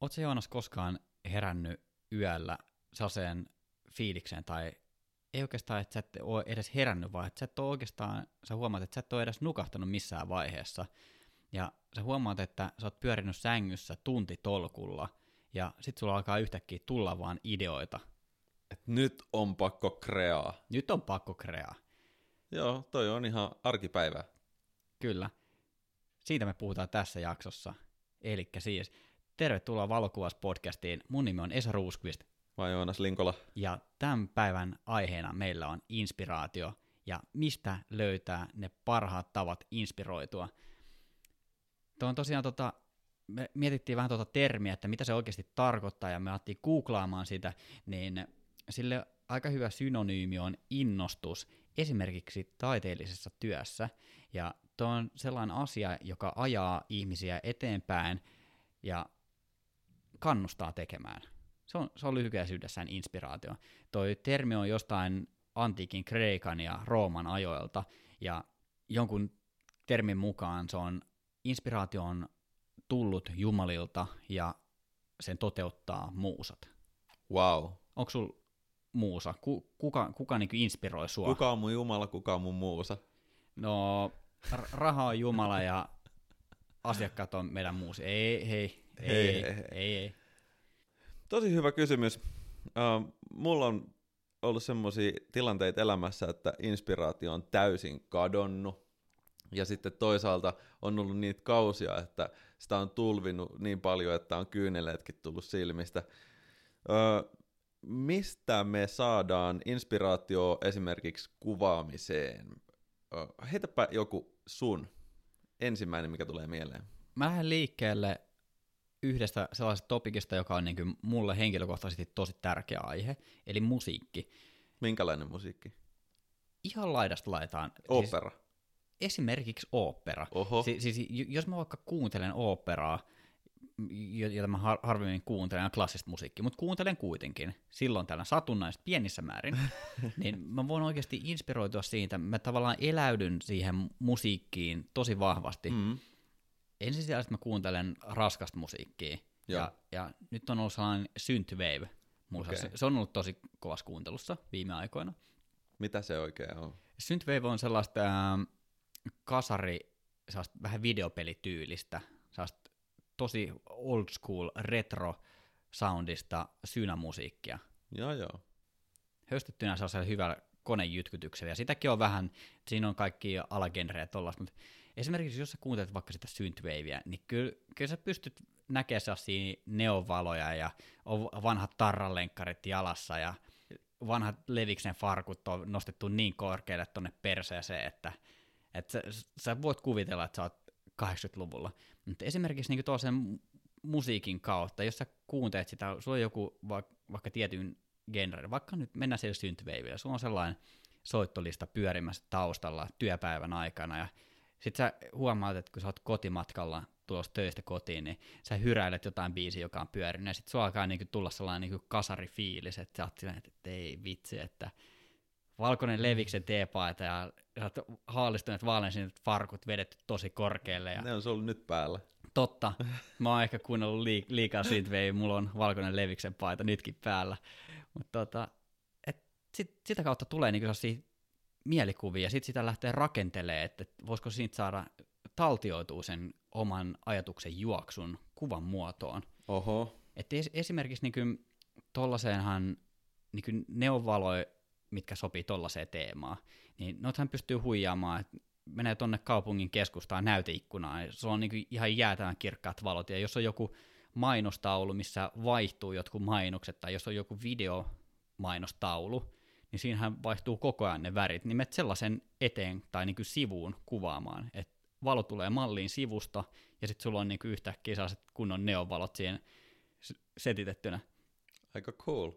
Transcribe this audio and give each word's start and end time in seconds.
Oletko 0.00 0.20
Joonas 0.20 0.48
koskaan 0.48 0.98
herännyt 1.30 1.80
yöllä 2.12 2.58
sellaiseen 2.92 3.46
fiilikseen, 3.90 4.44
tai 4.44 4.72
ei 5.34 5.42
oikeastaan, 5.42 5.80
että 5.80 5.92
sä 5.92 5.98
et 5.98 6.16
ole 6.20 6.44
edes 6.46 6.74
herännyt, 6.74 7.12
vaan 7.12 7.26
että 7.26 7.38
sä 7.38 7.44
et 7.44 7.58
ole 7.58 7.68
oikeastaan, 7.68 8.26
sä 8.44 8.56
huomaat, 8.56 8.82
että 8.82 8.94
sä 8.94 9.00
et 9.00 9.12
ole 9.12 9.22
edes 9.22 9.40
nukahtanut 9.40 9.90
missään 9.90 10.28
vaiheessa, 10.28 10.84
ja 11.52 11.72
sä 11.96 12.02
huomaat, 12.02 12.40
että 12.40 12.72
sä 12.80 12.86
oot 12.86 13.00
pyörinyt 13.00 13.36
sängyssä 13.36 13.96
tunti 14.04 14.36
tolkulla, 14.42 15.08
ja 15.54 15.74
sit 15.80 15.98
sulla 15.98 16.16
alkaa 16.16 16.38
yhtäkkiä 16.38 16.78
tulla 16.86 17.18
vaan 17.18 17.40
ideoita. 17.44 18.00
Et 18.70 18.86
nyt 18.86 19.22
on 19.32 19.56
pakko 19.56 19.90
kreaa. 19.90 20.54
Nyt 20.68 20.90
on 20.90 21.02
pakko 21.02 21.34
kreaa. 21.34 21.74
Joo, 22.50 22.88
toi 22.90 23.08
on 23.08 23.24
ihan 23.24 23.50
arkipäivää. 23.64 24.24
Kyllä. 25.00 25.30
Siitä 26.24 26.46
me 26.46 26.54
puhutaan 26.54 26.88
tässä 26.88 27.20
jaksossa. 27.20 27.74
Eli 28.20 28.48
siis, 28.58 28.92
tervetuloa 29.36 29.88
Valokuvauspodcastiin. 29.88 31.00
Mun 31.08 31.24
nimi 31.24 31.40
on 31.40 31.52
Esa 31.52 31.72
Ruuskvist. 31.72 32.24
Vai 32.58 32.72
Joonas 32.72 33.00
Linkola. 33.00 33.34
Ja 33.54 33.78
tämän 33.98 34.28
päivän 34.28 34.78
aiheena 34.86 35.32
meillä 35.32 35.68
on 35.68 35.82
inspiraatio 35.88 36.72
ja 37.06 37.20
mistä 37.32 37.78
löytää 37.90 38.48
ne 38.54 38.70
parhaat 38.84 39.32
tavat 39.32 39.64
inspiroitua. 39.70 40.48
Tuo 41.98 42.08
on 42.08 42.14
tosiaan 42.14 42.42
tota, 42.42 42.72
me 43.26 43.50
mietittiin 43.54 43.96
vähän 43.96 44.08
tuota 44.08 44.24
termiä, 44.24 44.72
että 44.72 44.88
mitä 44.88 45.04
se 45.04 45.14
oikeasti 45.14 45.46
tarkoittaa, 45.54 46.10
ja 46.10 46.20
me 46.20 46.30
alettiin 46.30 46.58
googlaamaan 46.64 47.26
sitä, 47.26 47.52
niin 47.86 48.26
sille 48.70 49.06
aika 49.28 49.48
hyvä 49.48 49.70
synonyymi 49.70 50.38
on 50.38 50.56
innostus 50.70 51.48
esimerkiksi 51.78 52.54
taiteellisessa 52.58 53.30
työssä. 53.40 53.88
Ja 54.32 54.54
tuo 54.76 54.86
on 54.86 55.10
sellainen 55.16 55.56
asia, 55.56 55.98
joka 56.00 56.32
ajaa 56.36 56.84
ihmisiä 56.88 57.40
eteenpäin 57.42 58.20
ja 58.82 59.06
kannustaa 60.18 60.72
tekemään. 60.72 61.22
Se 61.66 61.78
on, 61.78 61.90
se 61.96 62.06
on 62.06 62.14
lyhykäisyydessään 62.14 62.88
inspiraatio. 62.88 63.54
Toi 63.92 64.16
termi 64.22 64.54
on 64.54 64.68
jostain 64.68 65.28
antiikin 65.54 66.04
Kreikan 66.04 66.60
ja 66.60 66.80
Rooman 66.84 67.26
ajoilta, 67.26 67.84
ja 68.20 68.44
jonkun 68.88 69.30
termin 69.86 70.16
mukaan 70.16 70.68
se 70.70 70.76
on, 70.76 71.02
inspiraatio 71.44 72.02
on 72.02 72.28
tullut 72.88 73.30
Jumalilta, 73.34 74.06
ja 74.28 74.54
sen 75.20 75.38
toteuttaa 75.38 76.10
muusat. 76.14 76.68
Wow. 77.32 77.70
Onko 77.96 78.10
sul 78.10 78.28
muusa? 78.92 79.34
Ku, 79.40 79.70
kuka 79.78 80.12
kuka 80.12 80.38
niin 80.38 80.48
inspiroi 80.52 81.08
sua? 81.08 81.26
Kuka 81.26 81.52
on 81.52 81.58
mun 81.58 81.72
Jumala, 81.72 82.06
kuka 82.06 82.34
on 82.34 82.42
mun 82.42 82.54
muusa? 82.54 82.96
No, 83.56 84.12
raha 84.72 85.04
on 85.04 85.18
Jumala 85.18 85.62
ja 85.62 85.88
asiakkaat 86.84 87.34
on 87.34 87.52
meidän 87.52 87.74
muusi. 87.74 88.04
Ei, 88.04 88.48
hei, 88.48 88.85
ei, 89.00 89.10
ei, 89.10 89.44
ei, 89.44 89.64
ei, 89.72 89.96
ei. 89.96 90.14
Tosi 91.28 91.52
hyvä 91.52 91.72
kysymys. 91.72 92.20
Uh, 92.66 93.14
mulla 93.30 93.66
on 93.66 93.94
ollut 94.42 94.62
semmoisia 94.62 95.12
tilanteita 95.32 95.80
elämässä, 95.80 96.26
että 96.26 96.52
inspiraatio 96.62 97.32
on 97.32 97.42
täysin 97.42 98.00
kadonnut. 98.08 98.86
Ja 99.52 99.64
sitten 99.64 99.92
toisaalta 99.92 100.54
on 100.82 100.98
ollut 100.98 101.18
niitä 101.18 101.40
kausia, 101.44 101.96
että 101.96 102.30
sitä 102.58 102.78
on 102.78 102.90
tulvinut 102.90 103.58
niin 103.58 103.80
paljon, 103.80 104.14
että 104.14 104.36
on 104.36 104.46
kyyneleetkin 104.46 105.18
tullut 105.22 105.44
silmistä. 105.44 106.02
Uh, 106.88 107.38
mistä 107.82 108.64
me 108.64 108.86
saadaan 108.86 109.60
inspiraatio 109.64 110.58
esimerkiksi 110.64 111.30
kuvaamiseen? 111.40 112.46
Uh, 113.14 113.48
heitäpä 113.52 113.88
joku 113.90 114.38
sun 114.46 114.88
ensimmäinen, 115.60 116.10
mikä 116.10 116.26
tulee 116.26 116.46
mieleen. 116.46 116.82
Mä 117.14 117.24
lähden 117.24 117.48
liikkeelle 117.48 118.20
yhdestä 119.06 119.48
sellaisesta 119.52 119.88
topikista, 119.88 120.36
joka 120.36 120.54
on 120.54 120.64
niin 120.64 120.76
kuin 120.76 120.96
mulle 121.02 121.38
henkilökohtaisesti 121.38 122.06
tosi 122.14 122.36
tärkeä 122.42 122.80
aihe, 122.82 123.16
eli 123.46 123.60
musiikki. 123.60 124.30
Minkälainen 124.80 125.28
musiikki? 125.30 125.72
Ihan 126.64 126.92
laidasta 126.92 127.30
laitaan. 127.30 127.72
Opera. 127.88 128.30
Siis 128.30 128.42
esimerkiksi 129.00 129.66
opera. 129.72 130.26
Oho. 130.34 130.62
Si- 130.62 130.80
siis 130.80 131.06
jos 131.08 131.46
mä 131.46 131.56
vaikka 131.56 131.76
kuuntelen 131.76 132.32
operaa, 132.34 133.08
jota 134.32 134.48
mä 134.48 134.58
har- 134.58 134.78
harvemmin 134.82 135.22
kuuntelen, 135.22 135.70
klassista 135.70 136.10
musiikkia, 136.10 136.42
mutta 136.42 136.56
kuuntelen 136.56 136.96
kuitenkin 136.96 137.54
silloin 137.70 138.06
tällä 138.06 138.24
satunnaisesti 138.24 138.82
pienissä 138.84 139.22
määrin, 139.22 139.58
niin 140.22 140.38
mä 140.40 140.68
voin 140.68 140.82
oikeasti 140.82 141.20
inspiroitua 141.24 141.82
siitä, 141.82 142.18
mä 142.18 142.38
tavallaan 142.38 142.76
eläydyn 142.78 143.38
siihen 143.42 143.90
musiikkiin 143.98 144.90
tosi 144.94 145.18
vahvasti. 145.18 145.70
Mm. 145.70 145.98
Ensisijaisesti 146.80 147.34
mä 147.34 147.38
kuuntelen 147.38 147.96
raskasta 148.02 148.58
musiikkia, 148.58 149.18
ja, 149.48 149.72
ja 149.92 150.10
nyt 150.30 150.50
on 150.50 150.58
ollut 150.58 150.72
sellainen 150.72 151.08
synthwave, 151.16 151.90
okay. 152.34 152.56
se, 152.56 152.70
se 152.74 152.86
on 152.86 152.96
ollut 152.96 153.12
tosi 153.12 153.38
kovassa 153.58 153.84
kuuntelussa 153.84 154.36
viime 154.52 154.74
aikoina. 154.74 155.12
Mitä 155.78 156.02
se 156.02 156.18
oikein 156.18 156.58
on? 156.58 156.74
Synthwave 156.98 157.48
on 157.48 157.58
sellaista 157.58 158.00
äh, 158.00 158.46
kasari, 159.24 159.80
sellaista 160.28 160.58
vähän 160.62 160.82
videopelityylistä, 160.82 162.00
sellaista 162.30 162.70
tosi 163.16 163.52
old 163.66 164.08
school 164.10 164.50
retro 164.56 165.22
soundista 165.70 166.48
synämusiikkia. 166.64 167.58
Joo, 167.90 168.12
joo. 168.12 168.40
Höystettynä 169.26 169.76
sellaisella 169.76 170.06
hyvällä 170.06 170.36
konejytkytyksellä, 170.62 171.50
ja 171.50 171.54
sitäkin 171.54 171.90
on 171.90 171.98
vähän, 171.98 172.30
siinä 172.68 172.88
on 172.88 172.94
kaikki 172.94 173.34
alagenreja 173.50 174.06
tollaista, 174.06 174.42
mutta 174.42 174.58
esimerkiksi 174.96 175.40
jos 175.40 175.50
sä 175.50 175.58
kuuntelet 175.60 175.94
vaikka 175.94 176.12
sitä 176.12 176.28
synthwavea, 176.28 177.00
niin 177.04 177.20
kyllä, 177.26 177.52
kyllä 177.74 177.88
sä 177.88 177.96
pystyt 177.96 178.42
näkemään 178.68 179.00
sellaisia 179.00 179.54
neovaloja 179.66 180.54
ja 180.54 180.70
on 181.04 181.28
vanhat 181.42 181.76
tarralenkkarit 181.76 182.66
jalassa 182.66 183.18
ja 183.18 183.34
vanhat 184.06 184.36
leviksen 184.48 184.94
farkut 184.94 185.48
on 185.48 185.72
nostettu 185.72 186.08
niin 186.08 186.34
korkealle 186.34 186.86
tuonne 186.86 187.12
perseeseen, 187.22 187.86
että, 187.86 188.12
että 188.74 188.92
sä, 188.92 189.02
sä 189.36 189.62
voit 189.62 189.80
kuvitella, 189.80 190.24
että 190.24 190.36
sä 190.36 190.42
oot 190.42 190.66
80-luvulla. 191.02 191.72
Mutta 192.04 192.24
esimerkiksi 192.24 192.72
niin 192.72 192.84
tuollaisen 192.84 193.40
musiikin 193.82 194.40
kautta, 194.40 194.84
jos 194.84 194.98
sä 194.98 195.06
kuuntelet 195.26 195.68
sitä, 195.68 195.96
sulla 195.98 196.14
on 196.14 196.20
joku 196.20 196.58
vaikka, 196.68 196.94
vaikka 197.12 197.30
tietyn 197.30 197.76
genre, 198.12 198.50
vaikka 198.50 198.76
nyt 198.76 198.94
mennään 198.94 199.18
siellä 199.18 199.34
synthwaveilla, 199.34 199.98
sulla 199.98 200.14
on 200.14 200.20
sellainen 200.20 200.56
soittolista 201.02 201.66
pyörimässä 201.66 202.24
taustalla 202.30 202.88
työpäivän 202.98 203.52
aikana, 203.52 203.98
ja 203.98 204.08
sit 204.60 204.76
sä 204.76 204.92
huomaat, 205.12 205.56
että 205.56 205.72
kun 205.72 205.82
sä 205.82 205.88
oot 205.88 206.00
kotimatkalla 206.00 206.82
tulossa 207.06 207.32
töistä 207.34 207.62
kotiin, 207.62 208.04
niin 208.04 208.20
sä 208.42 208.54
hyräilet 208.56 209.04
jotain 209.04 209.34
biisiä, 209.34 209.62
joka 209.62 209.80
on 209.80 209.88
pyörinyt, 209.88 210.26
ja 210.26 210.34
sit 210.34 210.48
sulla 210.48 210.64
alkaa 210.64 210.86
niinku 210.86 211.04
tulla 211.10 211.30
sellainen 211.30 211.70
niinku 211.70 211.84
kasarifiilis, 211.88 212.78
että 212.78 212.96
sä 212.96 213.04
oot 213.04 213.18
silleen, 213.18 213.38
että 213.38 213.70
ei 213.70 214.00
vitsi, 214.04 214.38
että 214.38 214.70
valkoinen 215.58 216.02
leviksen 216.02 216.42
teepaita 216.42 217.04
ja 217.04 217.32
sä 217.58 217.64
oot 217.64 218.00
haalistuneet 218.06 218.64
vaaleansinet 218.64 219.20
farkut 219.20 219.66
vedetty 219.66 219.96
tosi 220.06 220.30
korkealle. 220.30 220.92
Ja... 220.92 221.02
Ne 221.02 221.14
on 221.14 221.22
sulla 221.22 221.42
nyt 221.42 221.66
päällä. 221.66 221.98
Totta. 222.34 222.72
Mä 223.18 223.30
oon 223.30 223.42
ehkä 223.42 223.58
kuunnellut 223.58 224.06
liik- 224.06 224.26
liikaa 224.28 224.62
vei, 224.90 225.12
mulla 225.12 225.36
on 225.36 225.50
valkoinen 225.58 225.96
leviksen 225.96 226.34
paita 226.34 226.64
nytkin 226.64 226.96
päällä. 227.04 227.36
Mutta 227.94 228.18
tota, 228.18 228.48
et 229.06 229.22
sit, 229.54 229.80
sitä 229.86 230.02
kautta 230.02 230.24
tulee 230.24 230.52
niinku 230.52 230.68
mielikuvia 231.66 232.22
ja 232.22 232.30
sitten 232.30 232.46
sitä 232.46 232.66
lähtee 232.66 232.92
rakentelemaan, 232.92 233.64
että 233.64 233.84
voisiko 234.06 234.30
siitä 234.30 234.56
saada 234.56 234.86
taltioitua 235.36 236.02
sen 236.02 236.34
oman 236.52 236.98
ajatuksen 237.06 237.58
juoksun 237.58 238.18
kuvan 238.34 238.62
muotoon. 238.62 239.22
Oho. 239.48 239.96
Et 240.16 240.32
es, 240.32 240.50
esimerkiksi 240.52 241.10
niin 241.16 241.46
tollaiseenhan 241.92 242.76
niin 243.32 243.64
neonvaloja 243.68 244.44
mitkä 244.90 245.14
sopii 245.14 245.44
tollaiseen 245.44 245.88
teemaan. 245.88 246.36
Niin 246.78 246.96
noithan 247.00 247.28
pystyy 247.28 247.56
huijaamaan, 247.56 248.20
että 248.20 248.36
menee 248.64 248.94
tonne 248.94 249.18
kaupungin 249.18 249.70
keskustaan 249.70 250.24
näyteikkunaan, 250.24 251.06
ja 251.06 251.12
se 251.12 251.28
on 251.28 251.40
niin 251.40 251.66
ihan 251.70 251.96
jäätävän 251.96 252.36
kirkkaat 252.36 252.84
valot, 252.84 253.10
ja 253.10 253.18
jos 253.18 253.36
on 253.36 253.44
joku 253.44 253.76
mainostaulu, 254.14 254.94
missä 254.94 255.30
vaihtuu 255.42 255.92
jotkut 255.92 256.22
mainokset, 256.22 256.80
tai 256.80 256.92
jos 256.92 257.08
on 257.08 257.14
joku 257.14 257.38
videomainostaulu, 257.42 259.35
niin 259.76 259.80
siinähän 259.80 260.22
vaihtuu 260.22 260.56
koko 260.56 260.86
ajan 260.86 261.02
ne 261.02 261.14
värit, 261.14 261.44
niin 261.44 261.56
menet 261.56 261.72
sellaisen 261.72 262.22
eteen 262.40 262.82
tai 262.92 263.06
niin 263.06 263.16
sivuun 263.22 263.76
kuvaamaan, 263.86 264.50
että 264.54 264.74
valo 265.04 265.22
tulee 265.22 265.50
malliin 265.50 265.90
sivusta, 265.90 266.44
ja 266.82 266.88
sitten 266.88 267.02
sulla 267.02 267.20
on 267.20 267.28
niin 267.28 267.38
yhtäkkiä 267.44 267.94
sellaiset 267.94 268.20
kunnon 268.34 268.64
neonvalot 268.64 269.16
siihen 269.16 269.40
setitettynä. 270.38 271.00
Aika 271.74 271.92
cool. 271.92 272.32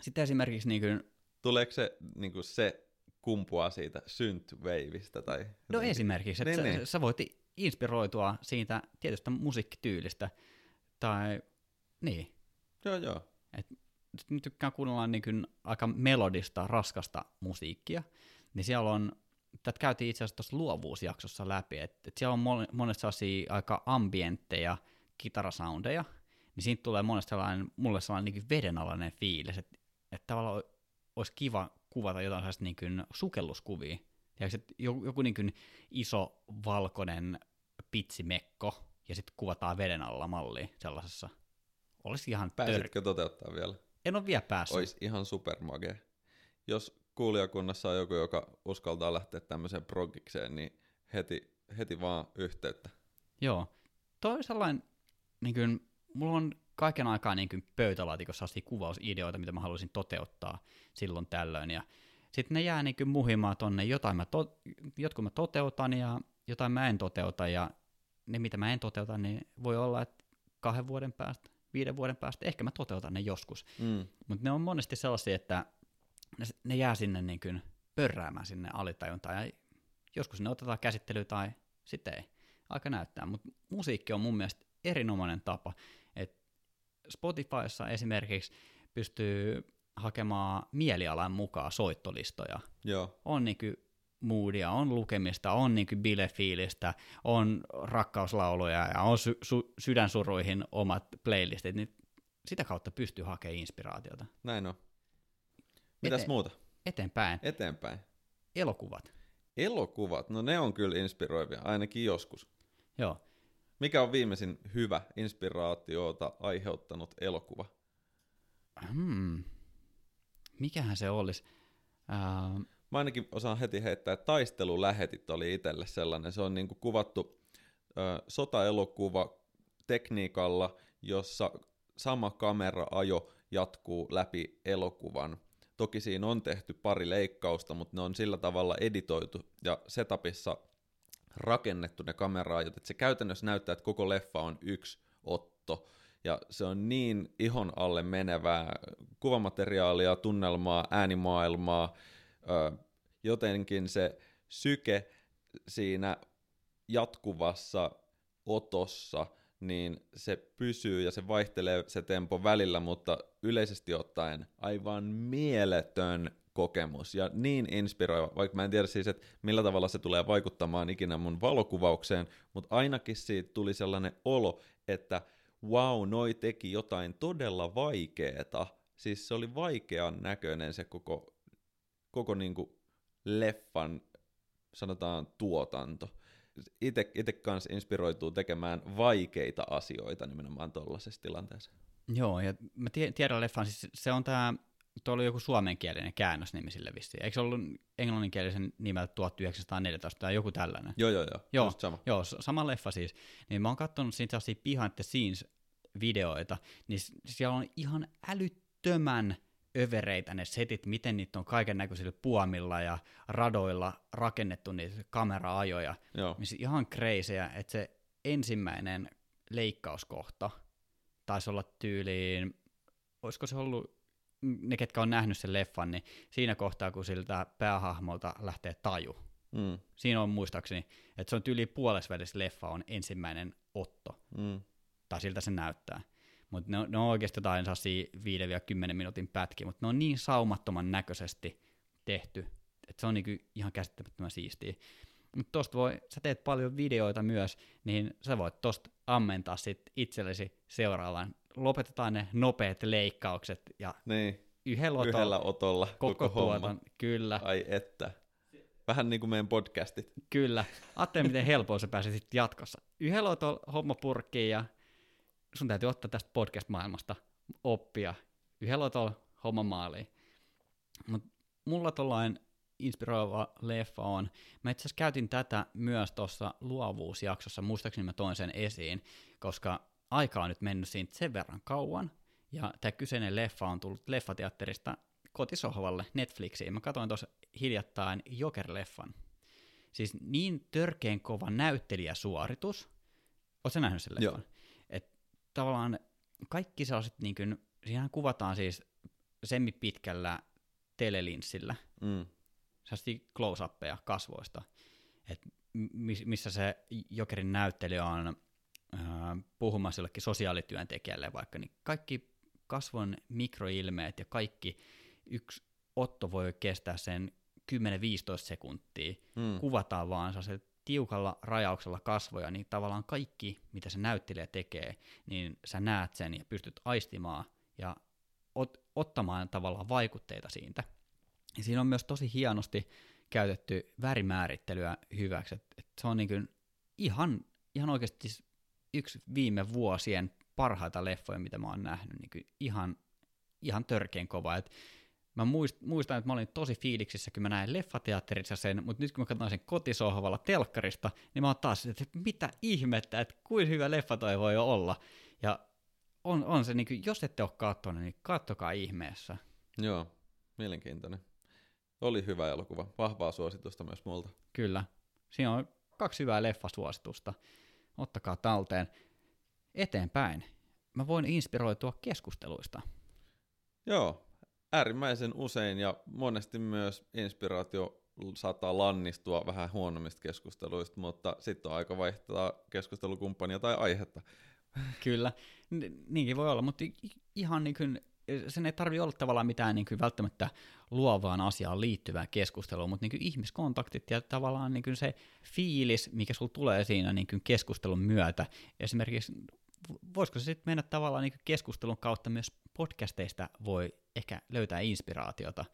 Sitten 0.00 0.22
esimerkiksi 0.22 0.68
niin 0.68 0.80
kuin 0.80 1.02
Tuleeko 1.42 1.72
se, 1.72 1.96
niin 2.14 2.32
kuin 2.32 2.44
se 2.44 2.88
kumpua 3.22 3.70
siitä 3.70 4.02
synthwaveista? 4.06 5.22
Tai 5.22 5.46
no 5.68 5.80
esimerkiksi, 5.80 6.42
että 6.42 6.62
niin, 6.62 6.72
sä, 6.72 6.78
niin. 6.78 6.86
sä 6.86 7.00
voit 7.00 7.16
inspiroitua 7.56 8.34
siitä 8.42 8.82
tietystä 9.00 9.30
musiikkityylistä, 9.30 10.30
tai 11.00 11.42
niin. 12.00 12.34
Joo, 12.84 12.96
joo. 12.96 13.28
Et, 13.58 13.66
tykkään 14.42 14.72
kuunnella 14.72 15.06
niin 15.06 15.22
kuin 15.22 15.46
aika 15.64 15.86
melodista, 15.86 16.66
raskasta 16.66 17.24
musiikkia, 17.40 18.02
niin 18.54 18.64
siellä 18.64 18.90
on, 18.90 19.12
tätä 19.62 19.78
käytiin 19.78 20.10
itse 20.10 20.24
asiassa 20.24 20.36
tuossa 20.36 20.56
luovuusjaksossa 20.56 21.48
läpi, 21.48 21.78
että 21.78 22.08
et 22.08 22.16
siellä 22.16 22.32
on 22.32 22.66
monesti 22.72 23.00
sellaisia 23.00 23.52
aika 23.52 23.82
ambientteja 23.86 24.76
kitarasoundeja, 25.18 26.04
niin 26.56 26.64
siitä 26.64 26.82
tulee 26.82 27.02
monesti 27.02 27.30
sellainen, 27.30 27.68
mulle 27.76 28.00
sellainen 28.00 28.34
niin 28.34 28.48
vedenalainen 28.48 29.12
fiilis, 29.12 29.58
että, 29.58 29.78
että 30.12 30.26
tavallaan 30.26 30.62
olisi 31.16 31.32
kiva 31.36 31.70
kuvata 31.90 32.22
jotain 32.22 32.42
sellaista 32.42 32.64
niin 32.64 32.76
kuin 32.76 33.04
sukelluskuvia. 33.12 33.96
Tiedätkö, 34.34 34.56
että 34.56 34.74
joku, 34.78 35.04
joku 35.04 35.22
niin 35.22 35.34
kuin 35.34 35.54
iso 35.90 36.42
valkoinen 36.64 37.38
pitsimekko, 37.90 38.84
ja 39.08 39.14
sitten 39.14 39.34
kuvataan 39.36 39.76
veden 39.76 40.02
alla 40.02 40.28
malli 40.28 40.70
sellaisessa. 40.78 41.28
Olisi 42.04 42.30
ihan 42.30 42.50
Pääsitkö 42.50 42.88
tör... 42.88 43.02
toteuttaa 43.02 43.54
vielä? 43.54 43.74
En 44.04 44.16
ole 44.16 44.26
vielä 44.26 44.42
päässyt. 44.42 44.76
Olisi 44.76 44.96
ihan 45.00 45.26
supermage. 45.26 46.00
Jos 46.66 47.00
kuulijakunnassa 47.14 47.88
on 47.88 47.96
joku, 47.96 48.14
joka 48.14 48.50
uskaltaa 48.64 49.14
lähteä 49.14 49.40
tämmöiseen 49.40 49.84
progikseen, 49.84 50.54
niin 50.54 50.78
heti, 51.12 51.58
heti 51.78 52.00
vaan 52.00 52.26
yhteyttä. 52.34 52.90
Joo. 53.40 53.74
Toi 54.20 54.44
sellainen, 54.44 54.82
niin 55.40 55.54
kuin, 55.54 55.90
mulla 56.14 56.36
on 56.36 56.52
kaiken 56.74 57.06
aikaa 57.06 57.34
niin 57.34 57.48
kuin 57.48 57.68
pöytälaatikossa 57.76 58.44
asti 58.44 58.62
kuvausideoita, 58.62 59.38
mitä 59.38 59.52
mä 59.52 59.60
haluaisin 59.60 59.90
toteuttaa 59.92 60.64
silloin 60.94 61.26
tällöin. 61.26 61.70
Ja 61.70 61.82
sitten 62.32 62.54
ne 62.54 62.60
jää 62.60 62.82
niin 62.82 62.96
kuin 62.96 63.08
muhimaan 63.08 63.56
tonne, 63.56 63.84
jotain 63.84 64.16
mä 64.16 64.24
to, 64.24 64.60
jotkut 64.96 65.24
mä 65.24 65.30
toteutan 65.30 65.92
ja 65.92 66.20
jotain 66.46 66.72
mä 66.72 66.88
en 66.88 66.98
toteuta. 66.98 67.48
Ja 67.48 67.70
ne, 68.26 68.38
mitä 68.38 68.56
mä 68.56 68.72
en 68.72 68.80
toteuta, 68.80 69.18
niin 69.18 69.48
voi 69.62 69.76
olla, 69.76 70.02
että 70.02 70.24
kahden 70.60 70.86
vuoden 70.86 71.12
päästä, 71.12 71.50
viiden 71.78 71.96
vuoden 71.96 72.16
päästä, 72.16 72.46
ehkä 72.46 72.64
mä 72.64 72.70
toteutan 72.70 73.14
ne 73.14 73.20
joskus. 73.20 73.64
Mm. 73.78 74.06
Mutta 74.26 74.44
ne 74.44 74.50
on 74.50 74.60
monesti 74.60 74.96
sellaisia, 74.96 75.34
että 75.34 75.66
ne, 76.38 76.44
ne 76.64 76.76
jää 76.76 76.94
sinne 76.94 77.22
niin 77.22 77.40
kuin 77.40 77.62
pörräämään 77.94 78.46
sinne 78.46 78.70
alitajuntaan. 78.72 79.46
Ja 79.46 79.52
joskus 80.16 80.40
ne 80.40 80.50
otetaan 80.50 80.78
käsittelyyn 80.78 81.26
tai 81.26 81.50
sitten 81.84 82.14
ei. 82.14 82.24
Aika 82.68 82.90
näyttää. 82.90 83.26
Mutta 83.26 83.48
musiikki 83.70 84.12
on 84.12 84.20
mun 84.20 84.36
mielestä 84.36 84.66
erinomainen 84.84 85.40
tapa. 85.40 85.72
Et 86.16 86.36
Spotifyssa 87.08 87.88
esimerkiksi 87.88 88.52
pystyy 88.94 89.72
hakemaan 89.96 90.66
mielialan 90.72 91.32
mukaan 91.32 91.72
soittolistoja. 91.72 92.60
Joo. 92.84 93.20
On 93.24 93.44
niin 93.44 93.58
kuin 93.58 93.76
moodia, 94.20 94.70
on 94.70 94.94
lukemista, 94.94 95.52
on 95.52 95.74
niin 95.74 95.86
kuin 95.86 96.02
bilefiilistä, 96.02 96.94
on 97.24 97.60
rakkauslauluja 97.82 98.88
ja 98.94 99.02
on 99.02 99.18
sy- 99.18 99.38
sy- 99.42 99.72
sydänsuruihin 99.78 100.64
omat 100.72 101.04
playlistit, 101.24 101.76
niin 101.76 101.96
sitä 102.46 102.64
kautta 102.64 102.90
pystyy 102.90 103.24
hakemaan 103.24 103.56
inspiraatiota. 103.58 104.26
Näin 104.42 104.66
on. 104.66 104.74
Mitäs 106.02 106.22
Ete- 106.22 106.28
muuta? 106.28 106.50
Eteenpäin. 106.86 107.38
Eteenpäin. 107.42 107.98
Elokuvat. 108.56 109.12
Elokuvat, 109.56 110.30
no 110.30 110.42
ne 110.42 110.58
on 110.58 110.72
kyllä 110.72 110.98
inspiroivia, 110.98 111.60
ainakin 111.64 112.04
joskus. 112.04 112.48
Joo. 112.98 113.20
Mikä 113.78 114.02
on 114.02 114.12
viimeisin 114.12 114.58
hyvä 114.74 115.00
inspiraatiota 115.16 116.32
aiheuttanut 116.40 117.14
elokuva? 117.20 117.64
Hmm. 118.92 119.44
Mikähän 120.58 120.96
se 120.96 121.10
olisi? 121.10 121.44
Uh... 122.08 122.77
Mä 122.90 122.98
ainakin 122.98 123.28
osaan 123.32 123.58
heti 123.58 123.82
heittää, 123.82 124.14
että 124.14 124.24
taistelulähetit 124.24 125.30
oli 125.30 125.54
itselle 125.54 125.86
sellainen. 125.86 126.32
Se 126.32 126.42
on 126.42 126.54
niinku 126.54 126.74
kuvattu 126.74 127.40
ö, 127.98 128.22
sotaelokuva 128.28 129.38
tekniikalla, 129.86 130.76
jossa 131.02 131.50
sama 131.96 132.30
kamera-ajo 132.30 133.32
jatkuu 133.50 134.08
läpi 134.10 134.60
elokuvan. 134.64 135.36
Toki 135.76 136.00
siinä 136.00 136.26
on 136.26 136.42
tehty 136.42 136.74
pari 136.74 137.10
leikkausta, 137.10 137.74
mutta 137.74 137.96
ne 137.96 138.02
on 138.02 138.14
sillä 138.14 138.36
tavalla 138.36 138.74
editoitu 138.80 139.42
ja 139.64 139.78
setupissa 139.86 140.56
rakennettu 141.36 142.02
ne 142.02 142.12
kameraajot, 142.12 142.76
että 142.76 142.86
se 142.86 142.94
käytännössä 142.94 143.46
näyttää, 143.46 143.72
että 143.72 143.84
koko 143.84 144.08
leffa 144.08 144.40
on 144.40 144.58
yksi 144.62 144.98
otto. 145.22 145.86
Ja 146.24 146.38
se 146.50 146.64
on 146.64 146.88
niin 146.88 147.34
ihon 147.38 147.72
alle 147.76 148.02
menevää 148.02 148.72
kuvamateriaalia, 149.20 150.16
tunnelmaa, 150.16 150.86
äänimaailmaa, 150.90 151.94
jotenkin 153.22 153.88
se 153.88 154.18
syke 154.48 155.10
siinä 155.68 156.16
jatkuvassa 156.88 157.90
otossa, 158.46 159.26
niin 159.60 160.06
se 160.14 160.36
pysyy 160.56 161.02
ja 161.02 161.10
se 161.10 161.28
vaihtelee 161.28 161.84
se 161.86 162.02
tempo 162.02 162.42
välillä, 162.42 162.80
mutta 162.80 163.18
yleisesti 163.42 163.94
ottaen 163.94 164.46
aivan 164.58 165.04
mieletön 165.04 166.30
kokemus 166.52 167.14
ja 167.14 167.30
niin 167.32 167.72
inspiroiva, 167.72 168.32
vaikka 168.36 168.56
mä 168.56 168.64
en 168.64 168.70
tiedä 168.70 168.86
siis, 168.86 169.08
että 169.08 169.26
millä 169.42 169.62
tavalla 169.62 169.88
se 169.88 169.98
tulee 169.98 170.26
vaikuttamaan 170.26 170.90
ikinä 170.90 171.18
mun 171.18 171.40
valokuvaukseen, 171.40 172.26
mutta 172.54 172.76
ainakin 172.76 173.16
siitä 173.16 173.50
tuli 173.54 173.74
sellainen 173.74 174.12
olo, 174.24 174.60
että 174.88 175.22
wow, 175.64 176.08
noi 176.08 176.34
teki 176.34 176.72
jotain 176.72 177.14
todella 177.14 177.74
vaikeeta. 177.74 178.66
Siis 178.96 179.28
se 179.28 179.34
oli 179.34 179.54
vaikean 179.54 180.16
näköinen 180.20 180.74
se 180.74 180.84
koko, 180.84 181.34
koko 182.18 182.34
niinku 182.34 182.80
leffan, 183.24 184.00
sanotaan, 184.74 185.26
tuotanto. 185.38 186.08
Itse 187.14 187.32
kanssa 187.32 187.72
inspiroituu 187.72 188.30
tekemään 188.30 188.82
vaikeita 188.96 189.66
asioita 189.70 190.26
nimenomaan 190.26 190.72
tuollaisessa 190.72 191.22
tilanteessa. 191.22 191.70
Joo, 192.08 192.40
ja 192.40 192.54
mä 192.74 192.90
tiedän 193.14 193.40
leffan, 193.40 193.66
siis 193.66 193.90
se 193.94 194.12
on 194.12 194.24
tämä 194.24 194.54
tuo 195.04 195.14
oli 195.14 195.24
joku 195.24 195.40
suomenkielinen 195.40 196.14
käännösnimi 196.14 196.70
sille 196.70 196.92
vissiin. 196.94 197.24
Eikö 197.24 197.34
se 197.34 197.40
ollut 197.40 197.60
englanninkielisen 197.98 198.72
nimeltä 198.78 199.12
1914 199.14 200.18
tai 200.18 200.34
joku 200.34 200.52
tällainen? 200.52 200.94
Joo, 200.96 201.10
joo, 201.10 201.22
joo. 201.22 201.48
Joo, 201.52 201.72
sama. 201.78 201.98
joo 202.06 202.24
sama 202.24 202.66
leffa 202.66 202.90
siis. 202.90 203.14
Niin 203.48 203.62
mä 203.62 203.68
oon 203.68 203.76
katsonut 203.76 204.14
siitä 204.14 204.30
sellaisia 204.30 204.62
behind 204.64 204.92
the 204.96 205.02
scenes 205.02 205.44
videoita, 206.00 206.56
niin 206.88 207.00
siellä 207.26 207.56
on 207.56 207.66
ihan 207.76 208.08
älyttömän 208.28 209.36
övereitä 209.76 210.34
ne 210.34 210.44
setit, 210.44 210.86
miten 210.86 211.16
niitä 211.16 211.38
on 211.38 211.44
kaiken 211.44 211.78
näköisillä 211.78 212.12
puomilla 212.22 212.80
ja 212.80 212.98
radoilla 213.28 214.00
rakennettu 214.12 214.72
niitä 214.72 215.04
kamera-ajoja. 215.10 215.94
Joo. 216.14 216.36
Missä 216.38 216.56
ihan 216.58 216.86
kreisejä, 216.86 217.50
että 217.54 217.70
se 217.70 217.90
ensimmäinen 218.24 219.10
leikkauskohta 219.50 220.50
taisi 221.26 221.50
olla 221.50 221.62
tyyliin, 221.62 222.60
olisiko 223.22 223.46
se 223.46 223.56
ollut 223.56 223.98
ne, 224.40 224.76
ketkä 224.76 225.00
on 225.00 225.10
nähnyt 225.10 225.38
sen 225.38 225.52
leffan, 225.52 225.90
niin 225.90 226.04
siinä 226.30 226.54
kohtaa, 226.54 226.90
kun 226.90 227.04
siltä 227.04 227.46
päähahmolta 227.58 228.34
lähtee 228.40 228.74
taju, 228.74 229.16
mm. 229.52 229.78
siinä 229.96 230.22
on 230.22 230.30
muistaakseni, 230.30 230.86
että 231.18 231.30
se 231.30 231.36
on 231.36 231.42
tyyli 231.42 231.66
puolesvälissä 231.66 232.38
leffa 232.38 232.68
on 232.68 232.84
ensimmäinen 232.86 233.54
otto, 233.74 234.20
mm. 234.38 234.60
tai 235.08 235.20
siltä 235.20 235.40
se 235.40 235.50
näyttää. 235.50 236.00
Mutta 236.50 236.70
ne, 236.70 236.78
ne 236.88 236.98
on 236.98 237.04
oikeasti 237.04 237.38
jotain 237.38 237.66
5-10 237.66 238.92
minuutin 238.92 239.28
pätki, 239.28 239.64
mutta 239.64 239.78
ne 239.80 239.88
on 239.88 239.98
niin 239.98 240.18
saumattoman 240.18 240.90
näköisesti 240.90 241.60
tehty, 242.04 242.46
että 242.88 243.00
se 243.00 243.06
on 243.06 243.14
niinku 243.14 243.30
ihan 243.54 243.72
käsittämättömän 243.72 244.30
siistiä. 244.30 244.74
Mutta 245.36 245.52
tosta 245.52 245.78
voi, 245.78 246.00
sä 246.08 246.20
teet 246.20 246.44
paljon 246.44 246.76
videoita 246.76 247.22
myös, 247.22 247.58
niin 247.84 248.16
sä 248.20 248.38
voit 248.38 248.60
tosta 248.60 248.90
ammentaa 249.06 249.56
sit 249.56 249.82
itsellesi 249.96 250.52
seuraavan 250.68 251.34
lopetetaan 251.56 252.12
ne 252.12 252.28
nopeat 252.32 252.82
leikkaukset 252.82 253.62
ja 253.78 253.94
niin. 254.04 254.40
yhdellä, 254.66 254.98
otolla, 254.98 255.18
yhdellä 255.18 255.38
otolla 255.38 255.88
koko, 255.98 256.14
koko 256.14 256.40
homma. 256.40 256.58
Tuotan, 256.58 256.80
kyllä. 256.98 257.40
Ai 257.42 257.64
että. 257.68 258.10
Vähän 258.88 259.10
niin 259.10 259.20
kuin 259.20 259.30
meidän 259.30 259.48
podcastit. 259.48 260.12
Kyllä. 260.30 260.64
Ajattele, 260.96 261.24
miten 261.24 261.46
helpoa 261.46 261.78
se 261.78 261.86
pääsee 261.86 262.12
sitten 262.12 262.38
jatkossa. 262.38 262.80
Yhdellä 263.00 263.30
otolla 263.30 263.72
homma 263.72 263.94
purkkiin 263.94 264.50
ja 264.50 264.64
sun 265.54 265.68
täytyy 265.68 265.88
ottaa 265.88 266.08
tästä 266.08 266.30
podcast-maailmasta 266.32 267.16
oppia. 267.64 268.14
Yhdellä 268.60 268.84
otolla 268.84 269.20
homma 269.44 269.62
maaliin. 269.62 270.08
Mut 271.08 271.24
mulla 271.64 271.92
tuollainen 271.92 272.40
inspiroiva 272.78 273.52
leffa 273.62 274.02
on. 274.02 274.30
Mä 274.62 274.70
itse 274.70 274.80
asiassa 274.80 274.96
käytin 274.96 275.28
tätä 275.28 275.66
myös 275.74 276.12
tuossa 276.12 276.54
luovuusjaksossa, 276.60 277.62
muistaakseni 277.62 278.04
mä 278.04 278.12
toin 278.12 278.36
sen 278.36 278.50
esiin, 278.54 279.04
koska 279.38 279.80
aika 280.10 280.42
on 280.42 280.48
nyt 280.48 280.60
mennyt 280.60 280.88
siitä 280.88 281.18
sen 281.18 281.32
verran 281.32 281.60
kauan, 281.64 282.10
ja 282.52 282.74
tämä 282.80 282.92
kyseinen 282.92 283.36
leffa 283.36 283.66
on 283.66 283.80
tullut 283.80 284.08
leffateatterista 284.08 284.96
kotisohvalle 285.32 286.06
Netflixiin. 286.14 286.72
Mä 286.72 286.80
katsoin 286.80 287.08
tuossa 287.08 287.28
hiljattain 287.60 288.22
Joker-leffan. 288.30 289.14
Siis 289.92 290.14
niin 290.20 290.66
törkeen 290.70 291.20
kova 291.20 291.50
näyttelijäsuoritus. 291.50 292.88
Oletko 293.64 293.80
nähnyt 293.80 294.02
sen 294.02 294.14
leffan? 294.14 294.24
Joo. 294.24 294.57
Tavallaan 295.58 295.98
kaikki 296.48 296.84
sellaiset, 296.84 297.14
niin 297.18 297.34
kuin, 297.34 297.58
siinähän 297.84 298.10
kuvataan 298.10 298.56
siis 298.56 298.82
semipitkällä 299.44 300.38
telelinssillä. 300.96 301.74
Mm. 302.00 302.26
Sellaisia 302.84 303.18
close-uppeja 303.38 303.96
kasvoista. 304.04 304.62
Et 305.28 305.48
missä 306.24 306.50
se 306.50 306.76
Jokerin 307.10 307.52
näyttelijä 307.52 308.04
on 308.04 308.36
puhumassa 309.58 310.00
jollekin 310.00 310.22
sosiaalityöntekijälle 310.22 311.32
vaikka, 311.32 311.58
niin 311.58 311.72
kaikki 311.82 312.30
kasvon 312.66 313.16
mikroilmeet 313.28 314.18
ja 314.18 314.24
kaikki 314.24 314.78
yksi 315.26 315.62
otto 315.96 316.30
voi 316.30 316.54
kestää 316.60 316.96
sen 316.96 317.32
10-15 317.72 317.76
sekuntia. 318.36 319.14
Mm. 319.34 319.60
Kuvataan 319.60 320.08
vaan 320.08 320.42
se 320.42 320.60
tiukalla 320.88 321.38
rajauksella 321.42 322.00
kasvoja, 322.00 322.50
niin 322.50 322.66
tavallaan 322.70 323.04
kaikki, 323.04 323.62
mitä 323.72 323.90
se 323.90 323.98
näyttelijä 323.98 324.46
tekee, 324.46 324.96
niin 325.26 325.58
sä 325.64 325.80
näet 325.80 326.14
sen 326.14 326.34
ja 326.34 326.44
pystyt 326.44 326.80
aistimaan 326.84 327.44
ja 327.78 327.96
ot, 328.54 328.80
ottamaan 328.96 329.48
tavallaan 329.48 329.88
vaikutteita 329.88 330.48
siitä. 330.48 330.84
Ja 331.56 331.64
siinä 331.64 331.80
on 331.80 331.86
myös 331.86 332.04
tosi 332.04 332.32
hienosti 332.34 332.88
käytetty 333.30 333.92
värimäärittelyä 334.00 334.96
hyväksi, 335.16 335.54
että 335.54 335.74
et 335.78 335.86
se 336.00 336.06
on 336.06 336.16
niin 336.16 336.28
kuin 336.28 336.48
ihan, 336.98 337.40
ihan 337.74 337.90
oikeasti 337.90 338.28
siis 338.28 338.42
yksi 338.94 339.22
viime 339.34 339.72
vuosien 339.72 340.30
parhaita 340.56 341.04
leffoja, 341.04 341.38
mitä 341.38 341.58
mä 341.58 341.68
oon 341.68 341.82
nähnyt, 341.82 342.16
niin 342.20 342.46
ihan, 342.60 342.96
ihan 343.62 343.84
törkeän 343.84 344.28
kova. 344.28 344.56
Et 344.56 344.70
mä 345.38 345.44
muistan, 345.80 346.18
että 346.18 346.26
mä 346.26 346.32
olin 346.32 346.48
tosi 346.54 346.74
fiiliksissä, 346.80 347.30
kun 347.30 347.42
mä 347.42 347.48
näin 347.48 347.72
leffateatterissa 347.72 348.56
sen, 348.56 348.84
mutta 348.84 349.02
nyt 349.02 349.12
kun 349.12 349.22
mä 349.22 349.26
katsoin 349.26 349.50
sen 349.50 349.60
kotisohvalla 349.60 350.38
telkkarista, 350.38 351.10
niin 351.34 351.42
mä 351.42 351.48
oon 351.48 351.56
taas, 351.56 351.86
että 351.86 352.04
mitä 352.14 352.50
ihmettä, 352.62 353.20
että 353.20 353.34
kuin 353.44 353.68
hyvä 353.68 353.90
leffa 353.90 354.16
toi 354.16 354.38
voi 354.38 354.56
olla. 354.56 354.96
Ja 355.42 355.58
on, 356.24 356.44
on 356.44 356.64
se, 356.64 356.74
niin 356.74 356.86
kuin, 356.86 357.02
jos 357.06 357.24
ette 357.24 357.42
ole 357.42 357.50
katsonut, 357.56 358.02
niin 358.02 358.16
kattokaa 358.22 358.70
ihmeessä. 358.70 359.36
Joo, 359.78 360.06
mielenkiintoinen. 360.58 361.20
Oli 362.00 362.26
hyvä 362.26 362.48
elokuva. 362.48 362.86
Vahvaa 362.98 363.32
suositusta 363.32 363.84
myös 363.84 364.04
multa. 364.04 364.28
Kyllä. 364.52 364.84
Siinä 365.30 365.52
on 365.52 365.68
kaksi 365.98 366.22
hyvää 366.22 366.42
leffasuositusta. 366.42 367.34
Ottakaa 367.98 368.36
talteen. 368.36 368.88
Eteenpäin. 369.74 370.44
Mä 370.94 371.06
voin 371.06 371.24
inspiroitua 371.24 371.92
keskusteluista. 372.02 372.80
Joo, 373.86 374.27
äärimmäisen 374.72 375.32
usein 375.34 375.78
ja 375.78 375.94
monesti 376.06 376.58
myös 376.58 377.08
inspiraatio 377.14 378.02
saattaa 378.34 378.78
lannistua 378.78 379.46
vähän 379.46 379.72
huonommista 379.72 380.20
keskusteluista, 380.20 381.00
mutta 381.00 381.36
sitten 381.40 381.70
on 381.70 381.76
aika 381.76 381.98
vaihtaa 381.98 382.52
keskustelukumppania 382.70 383.58
tai 383.58 383.74
aihetta. 383.74 384.22
Kyllä, 385.04 385.32
niinkin 386.08 386.36
voi 386.36 386.50
olla, 386.50 386.62
mutta 386.62 386.84
ihan 387.34 387.64
niin 387.64 387.74
kuin, 387.74 388.00
sen 388.48 388.66
ei 388.66 388.72
tarvitse 388.72 389.02
olla 389.02 389.12
tavallaan 389.12 389.46
mitään 389.46 389.74
niin 389.74 389.84
kuin 389.84 389.98
välttämättä 389.98 390.50
luovaan 390.90 391.40
asiaan 391.40 391.80
liittyvää 391.80 392.26
keskustelua, 392.26 392.86
mutta 392.86 393.04
niin 393.04 393.10
kuin 393.10 393.22
ihmiskontaktit 393.22 394.10
ja 394.10 394.20
tavallaan 394.20 394.72
niin 394.72 394.82
kuin 394.82 394.96
se 394.96 395.14
fiilis, 395.42 396.12
mikä 396.12 396.34
sulla 396.34 396.50
tulee 396.54 396.84
siinä 396.84 397.12
niin 397.12 397.26
kuin 397.26 397.40
keskustelun 397.44 397.98
myötä, 397.98 398.46
esimerkiksi 398.80 399.32
voisiko 400.14 400.38
se 400.38 400.44
sitten 400.44 400.62
mennä 400.66 400.82
tavallaan 400.82 401.22
niin 401.22 401.40
keskustelun 401.44 401.98
kautta 401.98 402.30
myös 402.30 402.52
podcasteista 402.74 403.50
voi 403.64 403.92
ehkä 404.16 404.42
löytää 404.48 404.80
inspiraatiota. 404.80 405.64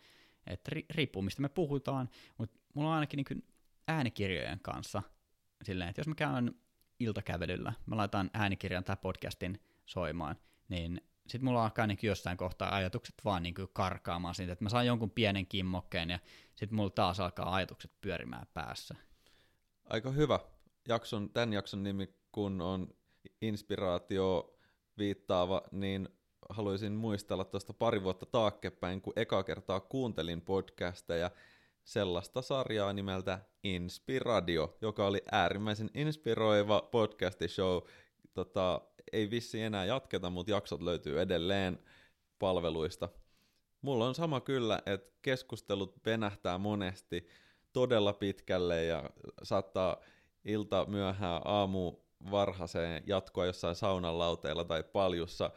Et 0.46 0.68
riippuu 0.90 1.22
mistä 1.22 1.42
me 1.42 1.48
puhutaan, 1.48 2.08
mutta 2.38 2.58
mulla 2.74 2.88
on 2.88 2.94
ainakin 2.94 3.24
niin 3.28 3.46
äänikirjojen 3.88 4.60
kanssa 4.60 5.02
silleen, 5.62 5.90
että 5.90 6.00
jos 6.00 6.08
mä 6.08 6.14
käyn 6.14 6.54
iltakävelyllä, 7.00 7.72
mä 7.86 7.96
laitan 7.96 8.30
äänikirjan 8.34 8.84
tai 8.84 8.96
podcastin 8.96 9.60
soimaan, 9.86 10.36
niin 10.68 11.00
sitten 11.26 11.44
mulla 11.44 11.64
alkaa 11.64 11.86
niin 11.86 11.98
jossain 12.02 12.36
kohtaa 12.36 12.74
ajatukset 12.74 13.14
vaan 13.24 13.42
niin 13.42 13.54
karkaamaan 13.72 14.34
siitä, 14.34 14.52
että 14.52 14.64
mä 14.64 14.68
saan 14.68 14.86
jonkun 14.86 15.10
pienen 15.10 15.46
kimmokkeen 15.46 16.10
ja 16.10 16.18
sitten 16.54 16.76
mulla 16.76 16.90
taas 16.90 17.20
alkaa 17.20 17.54
ajatukset 17.54 17.92
pyörimään 18.00 18.46
päässä. 18.54 18.94
Aika 19.84 20.10
hyvä. 20.10 20.40
Jakson, 20.88 21.30
tämän 21.30 21.52
jakson 21.52 21.82
nimi, 21.82 22.14
kun 22.32 22.60
on 22.60 22.88
inspiraatio 23.48 24.58
viittaava, 24.98 25.62
niin 25.72 26.08
haluaisin 26.48 26.92
muistella 26.92 27.44
tuosta 27.44 27.72
pari 27.72 28.02
vuotta 28.02 28.26
taaksepäin, 28.26 29.00
kun 29.00 29.12
eka 29.16 29.42
kertaa 29.42 29.80
kuuntelin 29.80 30.40
podcasteja 30.40 31.30
sellaista 31.84 32.42
sarjaa 32.42 32.92
nimeltä 32.92 33.38
Inspiradio, 33.64 34.76
joka 34.80 35.06
oli 35.06 35.22
äärimmäisen 35.32 35.90
inspiroiva 35.94 36.88
podcastishow. 36.90 37.78
Tota, 38.34 38.80
ei 39.12 39.30
vissi 39.30 39.60
enää 39.60 39.84
jatketa, 39.84 40.30
mutta 40.30 40.52
jaksot 40.52 40.82
löytyy 40.82 41.20
edelleen 41.20 41.78
palveluista. 42.38 43.08
Mulla 43.82 44.06
on 44.06 44.14
sama 44.14 44.40
kyllä, 44.40 44.82
että 44.86 45.12
keskustelut 45.22 46.04
venähtää 46.06 46.58
monesti 46.58 47.28
todella 47.72 48.12
pitkälle 48.12 48.84
ja 48.84 49.10
saattaa 49.42 49.96
ilta 50.44 50.86
myöhään 50.88 51.40
aamu 51.44 52.03
varhaiseen 52.30 53.02
jatkoa 53.06 53.46
jossain 53.46 53.74
saunan 53.74 54.18
lauteilla 54.18 54.64
tai 54.64 54.82
paljussa 54.82 55.50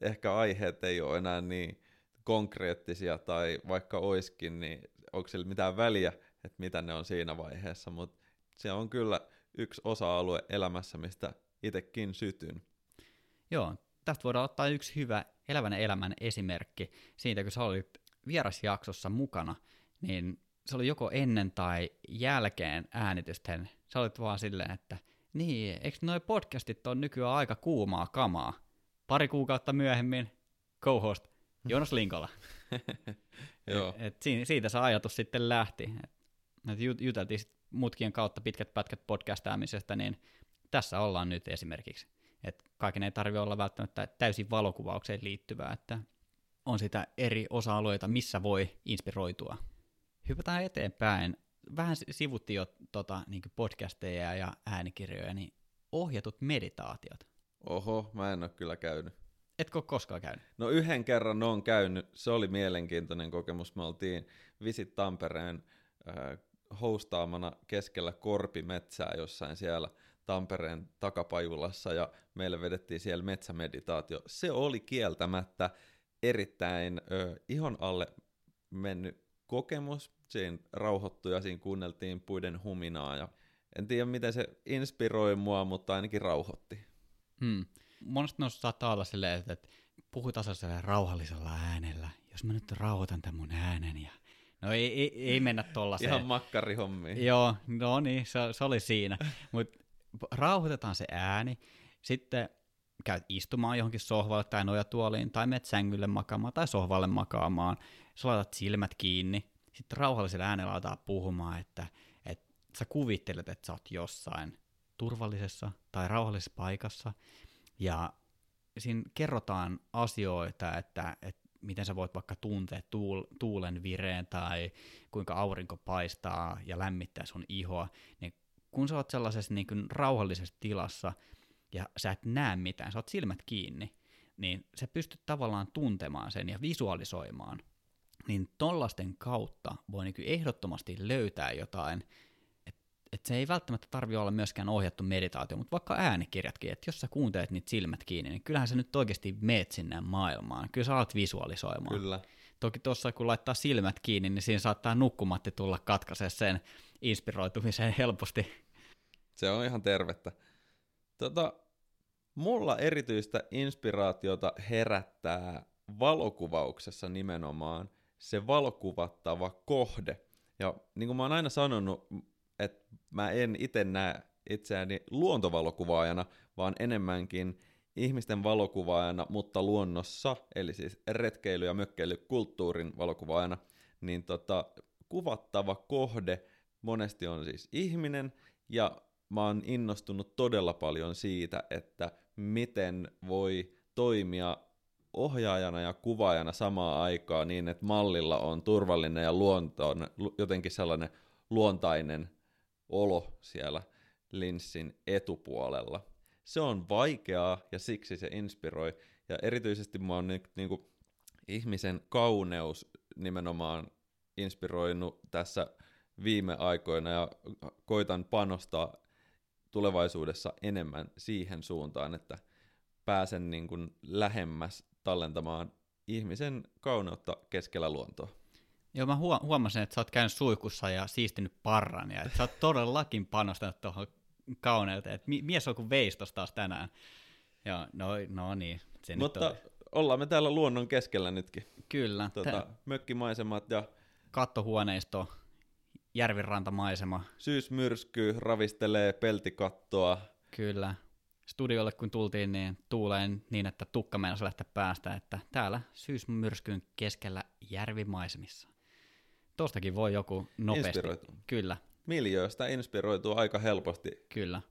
ehkä 0.00 0.34
aiheet 0.34 0.84
ei 0.84 1.00
ole 1.00 1.18
enää 1.18 1.40
niin 1.40 1.80
konkreettisia 2.24 3.18
tai 3.18 3.58
vaikka 3.68 3.98
oiskin, 3.98 4.60
niin 4.60 4.80
onko 5.12 5.28
sillä 5.28 5.46
mitään 5.46 5.76
väliä, 5.76 6.12
että 6.44 6.56
mitä 6.58 6.82
ne 6.82 6.94
on 6.94 7.04
siinä 7.04 7.36
vaiheessa, 7.36 7.90
mutta 7.90 8.20
se 8.56 8.72
on 8.72 8.90
kyllä 8.90 9.20
yksi 9.58 9.80
osa-alue 9.84 10.44
elämässä, 10.48 10.98
mistä 10.98 11.34
itsekin 11.62 12.14
sytyn. 12.14 12.62
Joo, 13.50 13.74
tästä 14.04 14.24
voidaan 14.24 14.44
ottaa 14.44 14.68
yksi 14.68 14.94
hyvä 14.96 15.24
elävän 15.48 15.72
elämän 15.72 16.14
esimerkki 16.20 16.90
siitä, 17.16 17.42
kun 17.42 17.52
sä 17.52 17.64
olit 17.64 17.98
vierasjaksossa 18.26 19.08
mukana, 19.08 19.54
niin 20.00 20.40
se 20.66 20.76
oli 20.76 20.86
joko 20.86 21.10
ennen 21.10 21.52
tai 21.52 21.90
jälkeen 22.08 22.88
äänitysten. 22.92 23.70
Sä 23.92 24.00
olit 24.00 24.20
vaan 24.20 24.38
silleen, 24.38 24.70
että 24.70 24.98
niin, 25.34 25.78
eikö 25.82 25.98
noi 26.02 26.20
podcastit 26.20 26.86
on 26.86 27.00
nykyään 27.00 27.34
aika 27.34 27.54
kuumaa 27.54 28.06
kamaa? 28.06 28.64
pari 29.06 29.28
kuukautta 29.28 29.72
myöhemmin 29.72 30.30
co-host 30.84 31.28
Jonas 31.68 31.92
Linkola. 31.92 32.28
Joo. 33.66 33.94
Et, 33.98 34.26
et 34.26 34.46
siitä 34.46 34.68
se 34.68 34.78
ajatus 34.78 35.16
sitten 35.16 35.48
lähti. 35.48 35.84
Et, 36.04 36.10
et 36.72 37.00
juteltiin 37.00 37.38
sit 37.38 37.52
mutkien 37.70 38.12
kautta 38.12 38.40
pitkät 38.40 38.74
pätkät 38.74 39.06
podcastaamisesta, 39.06 39.96
niin 39.96 40.22
tässä 40.70 41.00
ollaan 41.00 41.28
nyt 41.28 41.48
esimerkiksi. 41.48 42.06
Et 42.44 42.64
kaiken 42.78 43.02
ei 43.02 43.10
tarvitse 43.10 43.40
olla 43.40 43.58
välttämättä 43.58 44.06
täysin 44.06 44.50
valokuvaukseen 44.50 45.18
liittyvää, 45.22 45.72
että 45.72 45.98
on 46.66 46.78
sitä 46.78 47.06
eri 47.18 47.46
osa-alueita, 47.50 48.08
missä 48.08 48.42
voi 48.42 48.70
inspiroitua. 48.84 49.58
Hypätään 50.28 50.64
eteenpäin. 50.64 51.36
Vähän 51.76 51.96
sivuttiin 52.10 52.56
jo 52.56 52.66
tota, 52.92 53.22
niin 53.26 53.42
podcasteja 53.56 54.34
ja 54.34 54.52
äänikirjoja, 54.66 55.34
niin 55.34 55.54
ohjatut 55.92 56.40
meditaatiot. 56.40 57.20
Oho, 57.68 58.10
mä 58.12 58.32
en 58.32 58.42
ole 58.42 58.50
kyllä 58.50 58.76
käynyt. 58.76 59.14
Etkö 59.58 59.78
ole 59.78 59.84
koskaan 59.86 60.20
käynyt? 60.20 60.42
No 60.58 60.68
yhden 60.68 61.04
kerran 61.04 61.42
on 61.42 61.62
käynyt, 61.62 62.06
se 62.14 62.30
oli 62.30 62.48
mielenkiintoinen 62.48 63.30
kokemus. 63.30 63.76
Me 63.76 63.82
oltiin 63.82 64.26
Visit 64.64 64.94
Tampereen 64.94 65.64
äh, 66.08 66.38
hostaamana 66.80 67.52
keskellä 67.66 68.12
korpimetsää 68.12 69.12
jossain 69.16 69.56
siellä 69.56 69.88
Tampereen 70.26 70.88
takapajulassa 71.00 71.92
ja 71.92 72.12
meille 72.34 72.60
vedettiin 72.60 73.00
siellä 73.00 73.24
metsämeditaatio. 73.24 74.22
Se 74.26 74.52
oli 74.52 74.80
kieltämättä 74.80 75.70
erittäin 76.22 77.00
ö, 77.12 77.40
ihon 77.48 77.76
alle 77.80 78.06
mennyt 78.70 79.24
kokemus. 79.46 80.12
Siinä 80.38 80.58
rauhoittui 80.72 81.32
ja 81.32 81.40
siinä 81.40 81.58
kuunneltiin 81.58 82.20
puiden 82.20 82.64
huminaa 82.64 83.16
ja 83.16 83.28
en 83.78 83.86
tiedä 83.86 84.04
miten 84.04 84.32
se 84.32 84.48
inspiroi 84.66 85.36
mua, 85.36 85.64
mutta 85.64 85.94
ainakin 85.94 86.22
rauhoitti. 86.22 86.78
Hmm. 87.40 87.66
Monesti 88.00 88.36
noissa 88.38 88.60
saattaa 88.60 88.92
olla 88.92 89.04
silleen, 89.04 89.38
että, 89.38 89.52
että 89.52 89.68
puhutaan 90.10 90.44
sellaisella 90.44 90.80
rauhallisella 90.80 91.50
äänellä. 91.52 92.08
Jos 92.32 92.44
mä 92.44 92.52
nyt 92.52 92.72
rauhoitan 92.72 93.22
tämän 93.22 93.40
mun 93.40 93.52
äänen 93.52 94.02
ja 94.02 94.10
No 94.62 94.72
ei, 94.72 95.00
ei, 95.00 95.30
ei 95.30 95.40
mennä 95.40 95.62
tollaiseen. 95.62 96.08
Ihan 96.08 96.26
makkarihommiin. 96.26 97.24
Joo, 97.24 97.56
no 97.66 98.00
niin, 98.00 98.26
se, 98.26 98.38
se 98.52 98.64
oli 98.64 98.80
siinä. 98.80 99.18
Mutta 99.52 99.78
rauhoitetaan 100.30 100.94
se 100.94 101.04
ääni, 101.10 101.58
sitten 102.02 102.48
käyt 103.04 103.24
istumaan 103.28 103.78
johonkin 103.78 104.00
sohvalle 104.00 104.44
tai 104.44 104.64
nojatuoliin, 104.64 105.30
tai 105.30 105.46
menet 105.46 105.64
sängylle 105.64 106.06
makaamaan 106.06 106.52
tai 106.52 106.68
sohvalle 106.68 107.06
makaamaan, 107.06 107.76
sä 108.14 108.28
laitat 108.28 108.54
silmät 108.54 108.94
kiinni, 108.98 109.53
sitten 109.74 109.96
rauhallisella 109.96 110.44
äänellä 110.44 110.72
aletaan 110.72 110.98
puhumaan, 111.06 111.60
että, 111.60 111.86
että 112.26 112.54
sä 112.78 112.84
kuvittelet, 112.84 113.48
että 113.48 113.66
sä 113.66 113.72
oot 113.72 113.90
jossain 113.90 114.58
turvallisessa 114.98 115.72
tai 115.92 116.08
rauhallisessa 116.08 116.52
paikassa, 116.56 117.12
ja 117.78 118.12
siinä 118.78 119.02
kerrotaan 119.14 119.80
asioita, 119.92 120.78
että, 120.78 121.16
että 121.22 121.48
miten 121.60 121.84
sä 121.84 121.96
voit 121.96 122.14
vaikka 122.14 122.36
tuntea 122.36 122.80
tuul, 122.90 123.22
tuulen 123.38 123.82
vireen 123.82 124.26
tai 124.26 124.70
kuinka 125.10 125.34
aurinko 125.34 125.76
paistaa 125.76 126.60
ja 126.66 126.78
lämmittää 126.78 127.26
sun 127.26 127.44
ihoa, 127.48 127.88
niin 128.20 128.34
kun 128.70 128.88
sä 128.88 128.96
oot 128.96 129.10
sellaisessa 129.10 129.54
niin 129.54 129.66
kuin 129.66 129.90
rauhallisessa 129.90 130.54
tilassa 130.60 131.12
ja 131.72 131.88
sä 131.96 132.10
et 132.12 132.24
näe 132.24 132.56
mitään, 132.56 132.92
sä 132.92 132.98
oot 132.98 133.08
silmät 133.08 133.42
kiinni, 133.46 133.94
niin 134.36 134.66
sä 134.76 134.86
pystyt 134.86 135.20
tavallaan 135.26 135.66
tuntemaan 135.72 136.32
sen 136.32 136.48
ja 136.48 136.60
visualisoimaan. 136.60 137.58
Niin 138.28 138.50
tollasten 138.58 139.16
kautta 139.18 139.76
voi 139.90 140.04
niin 140.04 140.14
ehdottomasti 140.18 140.96
löytää 140.98 141.52
jotain 141.52 142.04
että 143.14 143.28
se 143.28 143.36
ei 143.36 143.48
välttämättä 143.48 143.88
tarvi 143.90 144.16
olla 144.16 144.30
myöskään 144.30 144.68
ohjattu 144.68 145.04
meditaatio, 145.04 145.56
mutta 145.56 145.70
vaikka 145.72 145.94
äänikirjatkin, 145.98 146.72
että 146.72 146.88
jos 146.88 147.00
sä 147.00 147.08
kuuntelet 147.08 147.50
niitä 147.50 147.70
silmät 147.70 148.04
kiinni, 148.04 148.30
niin 148.30 148.42
kyllähän 148.42 148.68
sä 148.68 148.74
nyt 148.74 148.96
oikeasti 148.96 149.36
meet 149.40 149.72
sinne 149.72 150.00
maailmaan. 150.00 150.68
Kyllä 150.72 150.84
sä 150.84 150.96
alat 150.96 151.14
visualisoimaan. 151.14 152.00
Kyllä. 152.00 152.20
Toki 152.60 152.78
tuossa 152.78 153.12
kun 153.12 153.26
laittaa 153.26 153.54
silmät 153.54 154.00
kiinni, 154.00 154.30
niin 154.30 154.42
siinä 154.42 154.58
saattaa 154.58 154.94
nukkumatti 154.94 155.50
tulla 155.50 155.78
katkaisee 155.78 156.30
sen 156.30 156.60
inspiroitumisen 157.00 157.94
helposti. 157.98 158.46
Se 159.34 159.50
on 159.50 159.64
ihan 159.64 159.82
tervettä. 159.82 160.32
Tota, 161.18 161.52
mulla 162.34 162.78
erityistä 162.78 163.44
inspiraatiota 163.50 164.52
herättää 164.70 165.66
valokuvauksessa 165.98 167.08
nimenomaan 167.08 167.90
se 168.24 168.46
valokuvattava 168.46 169.50
kohde. 169.50 170.20
Ja 170.58 170.74
niin 170.94 171.06
kuin 171.06 171.16
mä 171.16 171.22
oon 171.22 171.32
aina 171.32 171.48
sanonut, 171.48 172.06
että 172.58 172.96
mä 173.10 173.30
en 173.30 173.56
itse 173.58 173.84
näe 173.84 174.22
itseäni 174.50 175.00
luontovalokuvaajana, 175.10 176.26
vaan 176.56 176.74
enemmänkin 176.78 177.60
ihmisten 177.96 178.42
valokuvaajana, 178.42 179.26
mutta 179.28 179.62
luonnossa, 179.62 180.36
eli 180.54 180.74
siis 180.74 181.02
retkeily- 181.10 181.66
ja 181.66 181.74
mökkeilykulttuurin 181.74 182.98
valokuvaajana, 182.98 183.58
niin 184.00 184.24
tota, 184.24 184.64
kuvattava 185.08 185.74
kohde 185.74 186.44
monesti 186.82 187.26
on 187.26 187.44
siis 187.44 187.68
ihminen, 187.72 188.32
ja 188.68 189.02
mä 189.28 189.46
oon 189.46 189.62
innostunut 189.64 190.36
todella 190.36 190.72
paljon 190.72 191.14
siitä, 191.14 191.64
että 191.70 192.12
miten 192.36 193.08
voi 193.28 193.72
toimia 193.94 194.56
ohjaajana 195.14 195.80
ja 195.80 195.92
kuvaajana 195.92 196.52
samaan 196.52 197.02
aikaan 197.02 197.48
niin, 197.48 197.68
että 197.68 197.84
mallilla 197.84 198.38
on 198.38 198.62
turvallinen 198.62 199.24
ja 199.24 199.32
luontoon, 199.32 200.06
jotenkin 200.38 200.70
sellainen 200.70 201.08
luontainen 201.50 202.30
olo 202.88 203.38
siellä 203.40 203.82
linssin 204.30 204.98
etupuolella. 205.06 206.06
Se 206.44 206.60
on 206.60 206.88
vaikeaa 206.88 207.60
ja 207.72 207.78
siksi 207.78 208.16
se 208.16 208.26
inspiroi. 208.26 208.96
Ja 209.28 209.38
erityisesti 209.42 209.98
mä 209.98 210.14
oon 210.14 210.26
niin, 210.26 210.42
niin 210.54 210.68
kuin, 210.68 210.86
ihmisen 211.48 212.00
kauneus 212.08 212.90
nimenomaan 213.16 213.90
inspiroinut 214.36 215.20
tässä 215.30 215.66
viime 216.24 216.56
aikoina 216.58 217.10
ja 217.10 217.28
koitan 217.84 218.24
panostaa 218.24 218.96
tulevaisuudessa 219.70 220.52
enemmän 220.62 221.10
siihen 221.16 221.62
suuntaan, 221.62 222.14
että 222.14 222.38
pääsen 223.04 223.50
niin 223.50 223.66
kuin 223.66 223.96
lähemmäs 224.02 224.93
tallentamaan 225.04 225.72
ihmisen 226.06 226.62
kauneutta 226.80 227.36
keskellä 227.50 227.90
luontoa. 227.90 228.28
Joo, 228.94 229.06
mä 229.06 229.16
huomasin, 229.16 229.82
että 229.82 229.94
sä 229.94 230.00
oot 230.00 230.10
käynyt 230.10 230.32
suikussa 230.32 230.90
ja 230.90 231.06
siistinyt 231.06 231.52
parran, 231.62 232.10
ja 232.10 232.22
että 232.22 232.36
sä 232.36 232.42
oot 232.42 232.60
todellakin 232.60 233.26
panostanut 233.26 233.80
tuohon 233.80 234.06
kauneuteen. 234.60 235.14
Että 235.14 235.30
mies 235.42 235.68
on 235.68 235.74
kuin 235.74 235.90
veistos 235.90 236.32
taas 236.32 236.52
tänään. 236.52 236.88
Joo, 237.64 237.86
no, 237.92 238.08
no 238.28 238.54
niin. 238.54 238.80
Se 239.04 239.16
Mutta 239.16 239.48
nyt 239.48 239.58
ollaan 239.92 240.18
me 240.18 240.26
täällä 240.26 240.50
luonnon 240.50 240.88
keskellä 240.88 241.30
nytkin. 241.30 241.66
Kyllä. 241.88 242.30
Tota, 242.34 242.50
Tän... 242.50 242.78
mökkimaisemat 242.84 243.70
ja... 243.70 243.88
Kattohuoneisto, 244.30 245.32
järvirantamaisema. 246.14 247.24
Syysmyrsky 247.38 248.34
ravistelee 248.38 249.12
peltikattoa. 249.12 250.18
Kyllä 250.56 250.94
studiolle 251.46 251.92
kun 251.92 252.10
tultiin, 252.10 252.52
niin 252.52 252.78
tuuleen 252.88 253.44
niin, 253.50 253.66
että 253.66 253.84
tukka 253.84 254.18
meinasi 254.18 254.44
lähteä 254.44 254.66
päästä, 254.74 255.14
että 255.14 255.38
täällä 255.52 255.80
syysmyrskyn 255.92 256.82
keskellä 256.96 257.44
järvimaisemissa. 257.70 258.68
Tostakin 259.56 259.94
voi 259.94 260.12
joku 260.12 260.48
nopeasti. 260.58 261.00
Kyllä. 261.46 261.76
Miljöistä 262.06 262.66
inspiroituu 262.66 263.36
aika 263.36 263.58
helposti. 263.58 264.26
Kyllä. 264.34 264.62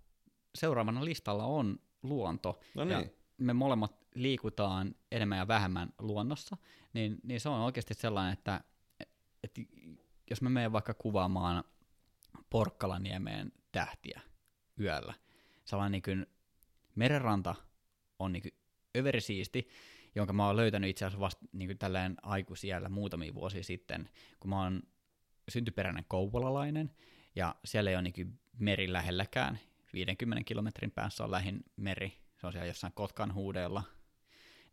Seuraavana 0.56 1.06
listalla 1.06 1.46
on 1.46 1.80
luonto. 2.04 2.60
No 2.76 2.84
niin. 2.84 3.00
Ja 3.00 3.06
me 3.38 3.54
molemmat 3.54 3.96
liikutaan 4.16 4.96
enemmän 5.12 5.38
ja 5.38 5.48
vähemmän 5.48 5.94
luonnossa, 6.00 6.58
niin, 6.94 7.18
niin 7.24 7.40
se 7.40 7.50
on 7.50 7.60
oikeasti 7.60 7.94
sellainen, 7.94 8.34
että, 8.34 8.64
että 9.44 9.62
jos 10.30 10.42
me 10.42 10.50
menen 10.50 10.72
vaikka 10.72 10.94
kuvaamaan 10.94 11.64
Porkkalaniemeen 12.50 13.52
tähtiä 13.72 14.22
yöllä, 14.80 15.14
sellainen 15.66 15.92
niin 15.92 16.02
kuin 16.02 16.28
merenranta 16.96 17.56
on 18.20 18.34
niin 18.34 18.44
översiisti, 18.98 19.70
jonka 20.16 20.34
mä 20.34 20.48
oon 20.48 20.58
löytänyt 20.58 20.90
itse 20.90 21.06
asiassa 21.06 21.20
vasta 21.20 21.46
niin 21.52 21.78
tälleen 21.78 22.16
aikuisiellä 22.22 22.90
muutamia 22.90 23.34
vuosia 23.34 23.64
sitten, 23.64 24.10
kun 24.40 24.50
mä 24.50 24.64
oon 24.64 24.82
syntyperäinen 25.50 26.06
kouvolalainen, 26.08 26.92
ja 27.36 27.56
siellä 27.66 27.90
ei 27.90 27.96
ole 27.96 28.02
niin 28.02 28.40
meri 28.58 28.94
lähelläkään, 28.94 29.60
50 29.94 30.44
kilometrin 30.44 30.92
päässä 30.92 31.24
on 31.24 31.32
lähin 31.32 31.64
meri, 31.76 32.14
se 32.42 32.48
on 32.48 32.54
siellä 32.54 32.68
jossain 32.68 32.94
Kotkan 32.94 33.34
huudella, 33.34 33.84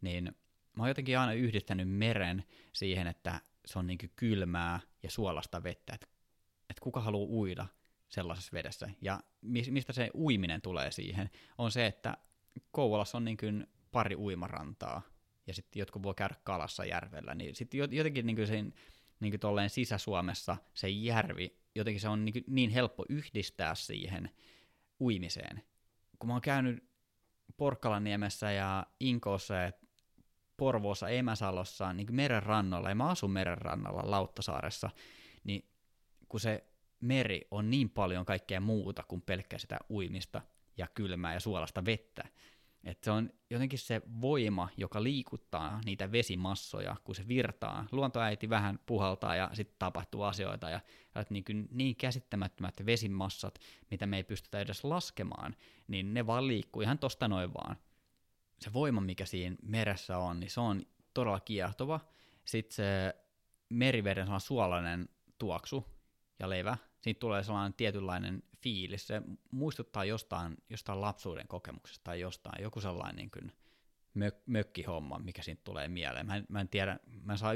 niin 0.01 0.25
mä 0.77 0.83
oon 0.83 0.89
jotenkin 0.89 1.19
aina 1.19 1.33
yhdistänyt 1.33 1.89
meren 1.89 2.45
siihen, 2.73 3.07
että 3.07 3.41
se 3.67 3.79
on 3.79 3.87
niin 3.87 3.99
kylmää 4.17 4.81
ja 5.03 5.11
suolasta 5.11 5.63
vettä, 5.63 5.95
että, 5.95 6.07
että 6.71 6.81
kuka 6.83 7.01
haluaa 7.01 7.31
uida 7.31 7.67
sellaisessa 8.11 8.53
vedessä. 8.53 8.89
Ja 9.03 9.21
mistä 9.43 9.93
se 9.93 10.11
uiminen 10.15 10.63
tulee 10.63 10.91
siihen, 10.91 11.31
on 11.59 11.71
se, 11.71 11.87
että 11.87 12.17
Kouvolassa 12.71 13.19
on 13.19 13.25
niin 13.25 13.37
kuin 13.37 13.67
pari 13.91 14.17
uimarantaa, 14.17 15.03
ja 15.47 15.55
sitten 15.55 15.81
jotkut 15.81 16.03
voi 16.03 16.15
käydä 16.15 16.35
kalassa 16.45 16.85
järvellä, 16.85 17.35
niin 17.35 17.55
sitten 17.55 17.81
jotenkin 17.91 18.27
niin 18.27 18.37
kuin 18.37 18.47
sen, 18.47 18.75
niin 19.21 19.41
kuin 19.41 19.71
sisä-Suomessa 19.71 20.57
se 20.75 20.89
järvi, 20.89 21.57
jotenkin 21.75 22.01
se 22.01 22.09
on 22.09 22.25
niin, 22.25 22.45
niin 22.47 22.71
helppo 22.71 23.05
yhdistää 23.09 23.75
siihen 23.75 24.31
uimiseen. 25.01 25.63
Kun 26.19 26.29
mä 26.29 26.35
oon 26.35 26.43
käynyt 26.43 26.91
Porkkalaniemessä 27.57 28.53
ja 28.53 28.87
Inkoossa 29.01 29.55
ja 29.55 29.73
Porvoossa, 30.57 31.09
Emäsalossa, 31.09 31.93
niin 31.93 32.07
kuin 32.07 32.17
meren 32.17 32.43
rannalla, 32.43 32.89
ja 32.89 32.95
mä 32.95 33.09
asun 33.09 33.31
meren 33.31 33.59
rannalla 33.59 34.11
Lauttasaaressa, 34.11 34.91
niin 35.45 35.69
kun 36.29 36.41
se 36.41 36.65
meri 37.01 37.41
on 37.51 37.71
niin 37.71 37.91
paljon 37.91 38.25
kaikkea 38.25 38.61
muuta 38.61 39.03
kuin 39.03 39.23
pelkkää 39.23 39.59
sitä 39.59 39.79
uimista 39.91 40.43
ja 40.77 40.87
kylmää 40.95 41.35
ja 41.35 41.41
suolasta 41.41 41.85
vettä. 41.85 42.25
Että 42.85 43.05
se 43.05 43.11
on 43.11 43.31
jotenkin 43.51 43.79
se 43.79 44.03
voima, 44.21 44.69
joka 44.77 45.03
liikuttaa 45.03 45.81
niitä 45.85 46.13
vesimassoja, 46.13 46.97
kun 47.05 47.15
se 47.15 47.29
virtaa. 47.29 47.87
Luontoäiti 47.93 48.51
vähän 48.51 48.79
puhaltaa 48.87 49.37
ja 49.37 49.51
sitten 49.53 49.77
tapahtuu 49.79 50.23
asioita. 50.23 50.71
Ja, 50.71 50.81
niin, 51.31 51.45
kuin 51.45 51.69
niin 51.71 51.97
käsittämättömät 51.97 52.87
vesimassat, 52.87 53.59
mitä 53.91 54.07
me 54.07 54.17
ei 54.17 54.25
pystytä 54.25 54.61
edes 54.61 54.85
laskemaan, 54.85 55.57
niin 55.89 56.15
ne 56.15 56.27
vaan 56.27 56.47
liikkuu 56.47 56.83
ihan 56.83 56.99
tosta 56.99 57.29
noin 57.29 57.55
vaan. 57.55 57.77
Se 58.61 58.73
voima, 58.73 59.01
mikä 59.01 59.25
siinä 59.25 59.57
meressä 59.63 60.19
on, 60.19 60.41
niin 60.41 60.51
se 60.51 60.61
on 60.61 60.83
todella 61.15 61.41
kiehtova. 61.41 62.01
Sitten 62.45 62.75
se 62.75 63.17
meriveden 63.69 64.41
suolainen 64.41 65.09
tuoksu 65.39 66.00
ja 66.41 66.51
levä, 66.51 66.77
siitä 67.03 67.21
tulee 67.21 67.43
sellainen 67.43 67.75
tietynlainen 67.75 68.43
fiilis. 68.57 69.07
Se 69.07 69.23
muistuttaa 69.51 70.05
jostain, 70.05 70.57
jostain 70.71 71.01
lapsuuden 71.01 71.49
kokemuksesta 71.49 72.05
tai 72.05 72.21
jostain, 72.21 72.63
joku 72.63 72.81
sellainen 72.81 73.17
niin 73.17 73.31
kuin 73.31 73.53
mök, 74.15 74.37
mökkihomma, 74.47 75.19
mikä 75.19 75.43
siitä 75.43 75.63
tulee 75.65 75.89
mieleen. 75.89 76.27
Mä 76.27 76.37
en, 76.37 76.47
mä 76.49 76.61
en 76.61 76.69
tiedä, 76.69 76.99
mä 77.23 77.33
en 77.33 77.39
saa 77.39 77.53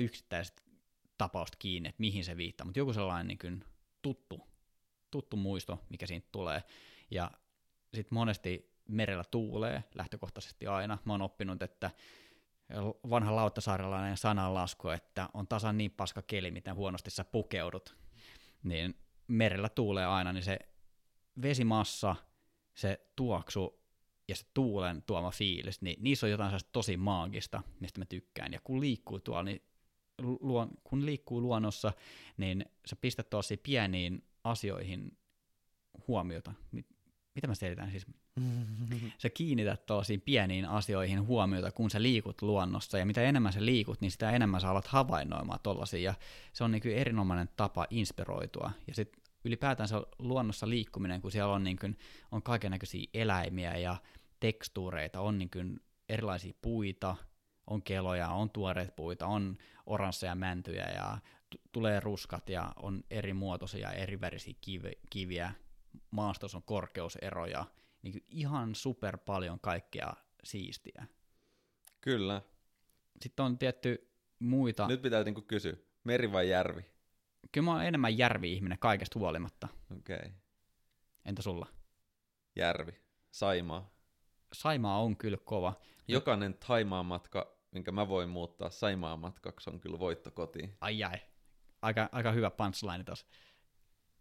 tapausta 1.18 1.56
kiinni, 1.58 1.88
että 1.88 2.00
mihin 2.00 2.24
se 2.24 2.36
viittaa, 2.36 2.64
mutta 2.64 2.78
joku 2.78 2.92
sellainen 2.92 3.28
niin 3.28 3.38
kuin 3.38 3.64
tuttu, 4.02 4.40
tuttu 5.10 5.36
muisto, 5.36 5.84
mikä 5.88 6.06
siitä 6.06 6.28
tulee. 6.32 6.62
Ja 7.10 7.30
sitten 7.94 8.14
monesti 8.14 8.74
merellä 8.88 9.24
tuulee 9.30 9.84
lähtökohtaisesti 9.94 10.66
aina. 10.66 10.98
Mä 11.04 11.12
oon 11.12 11.22
oppinut, 11.22 11.62
että 11.62 11.90
vanha 13.10 13.36
lauttasaarelainen 13.36 14.16
sananlasku, 14.16 14.88
että 14.88 15.28
on 15.34 15.48
tasan 15.48 15.78
niin 15.78 15.90
paska 15.90 16.22
keli, 16.22 16.50
miten 16.50 16.74
huonosti 16.74 17.10
sä 17.10 17.24
pukeudut. 17.24 18.03
Niin 18.64 18.94
merellä 19.28 19.68
tuulee 19.68 20.06
aina, 20.06 20.32
niin 20.32 20.44
se 20.44 20.58
vesimassa, 21.42 22.16
se 22.74 23.06
tuoksu 23.16 23.80
ja 24.28 24.36
se 24.36 24.46
tuulen 24.54 25.02
tuoma 25.02 25.30
fiilis, 25.30 25.82
niin 25.82 25.96
niissä 26.00 26.26
on 26.26 26.30
jotain 26.30 26.60
tosi 26.72 26.96
maagista, 26.96 27.62
mistä 27.80 28.00
mä 28.00 28.04
tykkään. 28.04 28.52
Ja 28.52 28.60
kun 28.64 28.80
liikkuu 28.80 29.20
tuolla, 29.20 29.42
niin 29.42 29.62
luon, 30.22 30.70
kun 30.84 31.06
liikkuu 31.06 31.40
luonnossa, 31.40 31.92
niin 32.36 32.64
sä 32.86 32.96
pistät 32.96 33.30
tosi 33.30 33.56
pieniin 33.56 34.24
asioihin 34.44 35.18
huomiota. 36.08 36.54
Mitä 37.34 37.46
mä 37.46 37.54
selitän 37.54 37.90
siis? 37.90 38.06
sä 39.18 39.30
kiinnität 39.30 39.86
tosi 39.86 40.18
pieniin 40.18 40.66
asioihin 40.66 41.26
huomiota, 41.26 41.72
kun 41.72 41.90
sä 41.90 42.02
liikut 42.02 42.42
luonnossa, 42.42 42.98
ja 42.98 43.06
mitä 43.06 43.22
enemmän 43.22 43.52
sä 43.52 43.64
liikut, 43.64 44.00
niin 44.00 44.10
sitä 44.10 44.30
enemmän 44.30 44.60
sä 44.60 44.70
alat 44.70 44.86
havainnoimaan 44.86 45.60
tollasia, 45.62 46.00
ja 46.00 46.14
se 46.52 46.64
on 46.64 46.72
niin 46.72 46.82
erinomainen 46.86 47.48
tapa 47.56 47.86
inspiroitua. 47.90 48.70
Ja 48.86 48.94
sitten 48.94 49.22
ylipäätään 49.44 49.88
se 49.88 49.96
luonnossa 50.18 50.68
liikkuminen, 50.68 51.20
kun 51.20 51.32
siellä 51.32 51.52
on, 51.52 51.64
niin 51.64 51.78
kuin, 51.78 51.98
on 52.32 52.42
kaikenlaisia 52.42 53.10
eläimiä 53.14 53.76
ja 53.76 53.96
tekstuureita, 54.40 55.20
on 55.20 55.38
niin 55.38 55.50
kuin 55.50 55.80
erilaisia 56.08 56.52
puita, 56.62 57.16
on 57.66 57.82
keloja, 57.82 58.28
on 58.28 58.50
tuoreita 58.50 58.92
puita, 58.92 59.26
on 59.26 59.56
oransseja 59.86 60.34
mäntyjä 60.34 60.86
ja 60.94 61.18
t- 61.50 61.60
tulee 61.72 62.00
ruskat 62.00 62.48
ja 62.48 62.72
on 62.76 63.04
eri 63.10 63.32
muotoisia, 63.32 63.92
eri 63.92 64.20
värisiä 64.20 64.54
kiv- 64.66 64.98
kiviä, 65.10 65.52
maastossa 66.10 66.58
on 66.58 66.62
korkeuseroja, 66.62 67.64
niin 68.02 68.24
ihan 68.28 68.74
super 68.74 69.18
paljon 69.18 69.60
kaikkea 69.60 70.12
siistiä. 70.44 71.06
Kyllä. 72.00 72.42
Sitten 73.22 73.44
on 73.44 73.58
tietty 73.58 74.10
muita... 74.38 74.88
Nyt 74.88 75.02
pitää 75.02 75.24
niinku 75.24 75.42
kysyä, 75.42 75.76
meri 76.04 76.32
vai 76.32 76.50
järvi? 76.50 76.84
Kyllä 77.52 77.64
mä 77.64 77.72
oon 77.72 77.84
enemmän 77.84 78.18
järvi-ihminen 78.18 78.78
kaikesta 78.78 79.18
huolimatta. 79.18 79.68
Okei. 79.98 80.16
Okay. 80.16 80.30
Entä 81.24 81.42
sulla? 81.42 81.66
järvi, 82.56 82.92
Saimaa. 83.30 83.94
Saimaa 84.52 85.00
on 85.00 85.16
kyllä 85.16 85.38
kova. 85.44 85.80
Jokainen 86.08 86.54
Taimaan 86.66 87.06
matka, 87.06 87.58
minkä 87.70 87.92
mä 87.92 88.08
voin 88.08 88.28
muuttaa 88.28 88.70
Saimaan 88.70 89.18
matkaksi, 89.18 89.70
on 89.70 89.80
kyllä 89.80 89.98
voitto 89.98 90.30
kotiin. 90.30 90.76
Ai 90.80 91.04
ai. 91.04 91.18
Aika, 91.82 92.08
aika 92.12 92.32
hyvä 92.32 92.50
punchline 92.50 93.04
tos. 93.04 93.26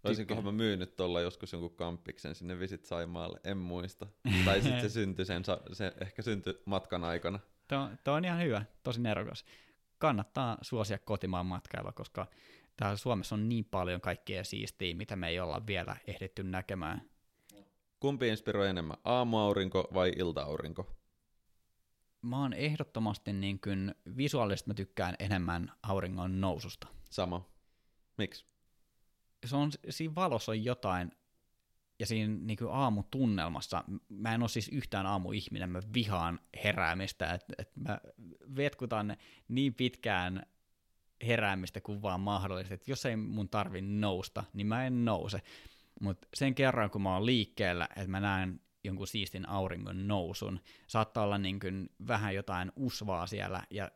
Olisinkohan 0.04 0.44
mä 0.44 0.52
myynyt 0.52 0.96
tuolla 0.96 1.22
joskus 1.22 1.54
jonkun 1.54 1.76
kamppiksen 1.76 2.36
sinne 2.36 2.60
Visit 2.60 2.86
Saimaalle, 2.86 3.40
en 3.44 3.58
muista. 3.58 4.08
tai 4.46 4.62
sitten 4.62 4.82
se 4.82 4.90
syntyi 5.00 5.26
sen, 5.26 5.44
se 5.74 5.94
ehkä 6.02 6.22
syntyi 6.22 6.62
matkan 6.66 7.04
aikana. 7.04 7.40
Tuo, 7.68 7.90
tuo 8.04 8.14
on 8.14 8.26
ihan 8.26 8.42
hyvä, 8.42 8.66
tosi 8.84 9.02
nerokas. 9.02 9.46
Kannattaa 9.98 10.58
suosia 10.62 10.98
kotimaan 11.00 11.46
matkailua, 11.46 11.92
koska 11.92 12.28
täällä 12.78 12.98
Suomessa 12.98 13.36
on 13.36 13.50
niin 13.50 13.66
paljon 13.66 14.02
kaikkea 14.02 14.44
siistiä, 14.44 14.96
mitä 14.96 15.16
me 15.16 15.30
ei 15.30 15.40
olla 15.40 15.68
vielä 15.68 15.98
ehditty 16.08 16.44
näkemään. 16.44 17.02
Kumpi 18.00 18.28
inspiroi 18.28 18.70
enemmän, 18.70 18.98
aamuaurinko 19.04 19.88
vai 19.94 20.12
iltaaurinko? 20.18 20.96
Mä 22.22 22.42
oon 22.42 22.54
ehdottomasti 22.54 23.34
niin 23.34 23.60
kuin, 23.60 23.96
visuaalisesti 24.18 24.70
mä 24.70 24.74
tykkään 24.74 25.16
enemmän 25.20 25.72
auringon 25.84 26.42
noususta. 26.42 26.88
Sama. 27.10 27.50
Miksi? 28.18 28.53
Se 29.46 29.56
on, 29.56 29.72
siinä 29.90 30.16
valossa 30.16 30.52
on 30.52 30.64
jotain, 30.64 31.12
ja 32.00 32.06
siinä 32.06 32.34
niin 32.34 32.58
kuin 32.58 32.72
aamutunnelmassa, 32.72 33.84
mä 34.10 34.34
en 34.34 34.42
ole 34.42 34.50
siis 34.50 34.70
yhtään 34.70 35.06
aamuihminen, 35.06 35.70
mä 35.70 35.80
vihaan 35.94 36.40
heräämistä, 36.64 37.34
että 37.34 37.54
et 37.58 37.72
mä 37.76 38.00
vetkutan 38.56 39.18
niin 39.48 39.74
pitkään 39.74 40.46
heräämistä 41.28 41.82
kuin 41.82 42.02
vaan 42.02 42.20
mahdollista, 42.20 42.74
että 42.74 42.92
jos 42.92 43.06
ei 43.06 43.16
mun 43.16 43.50
tarvi 43.50 43.82
nousta, 43.82 44.44
niin 44.54 44.68
mä 44.68 44.86
en 44.86 45.06
nouse. 45.06 45.42
Mutta 46.02 46.28
sen 46.34 46.56
kerran, 46.56 46.90
kun 46.90 47.02
mä 47.02 47.14
oon 47.14 47.26
liikkeellä, 47.26 47.88
että 47.96 48.08
mä 48.08 48.20
näen 48.20 48.62
jonkun 48.84 49.08
siistin 49.08 49.50
auringon 49.50 50.08
nousun, 50.08 50.60
saattaa 50.88 51.24
olla 51.24 51.38
niin 51.38 51.60
kuin 51.60 51.90
vähän 52.08 52.36
jotain 52.36 52.72
usvaa 52.76 53.28
siellä, 53.28 53.64
ja 53.70 53.92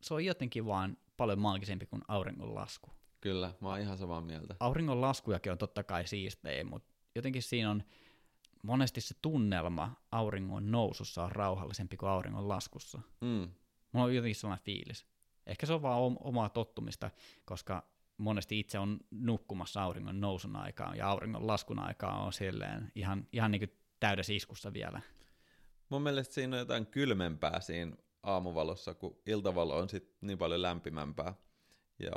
se 0.00 0.14
on 0.14 0.24
jotenkin 0.24 0.66
vaan 0.66 0.96
paljon 1.16 1.38
maagisempi 1.38 1.86
kuin 1.86 2.02
auringon 2.08 2.54
lasku. 2.54 2.90
Kyllä, 3.20 3.54
mä 3.60 3.68
oon 3.68 3.80
ihan 3.80 3.98
samaa 3.98 4.20
mieltä. 4.20 4.54
Auringon 4.60 5.00
laskujakin 5.00 5.52
on 5.52 5.58
totta 5.58 5.82
kai 5.82 6.06
siistejä, 6.06 6.64
mutta 6.64 6.94
jotenkin 7.14 7.42
siinä 7.42 7.70
on 7.70 7.82
monesti 8.62 9.00
se 9.00 9.14
tunnelma 9.22 9.96
auringon 10.12 10.70
nousussa 10.70 11.24
on 11.24 11.32
rauhallisempi 11.32 11.96
kuin 11.96 12.10
auringon 12.10 12.48
laskussa. 12.48 13.00
Mm. 13.20 13.50
Mulla 13.92 14.06
on 14.06 14.14
jotenkin 14.14 14.34
sellainen 14.36 14.64
fiilis. 14.64 15.06
Ehkä 15.46 15.66
se 15.66 15.72
on 15.72 15.82
vaan 15.82 16.16
omaa 16.20 16.48
tottumista, 16.48 17.10
koska 17.44 17.86
monesti 18.16 18.60
itse 18.60 18.78
on 18.78 19.00
nukkumassa 19.10 19.82
auringon 19.82 20.20
nousun 20.20 20.56
aikaan 20.56 20.96
ja 20.96 21.08
auringon 21.08 21.46
laskun 21.46 21.78
aikaa 21.78 22.24
on 22.24 22.32
silleen 22.32 22.92
ihan, 22.94 23.26
ihan 23.32 23.50
niin 23.50 23.60
kuin 23.60 23.78
täydessä 24.00 24.32
iskussa 24.32 24.72
vielä. 24.72 25.00
Mun 25.88 26.02
mielestä 26.02 26.34
siinä 26.34 26.56
on 26.56 26.60
jotain 26.60 26.86
kylmempää 26.86 27.60
siinä 27.60 27.96
aamuvalossa, 28.22 28.94
kun 28.94 29.18
iltavalo 29.26 29.76
on 29.76 29.88
sit 29.88 30.16
niin 30.20 30.38
paljon 30.38 30.62
lämpimämpää. 30.62 31.34
Ja 31.98 32.12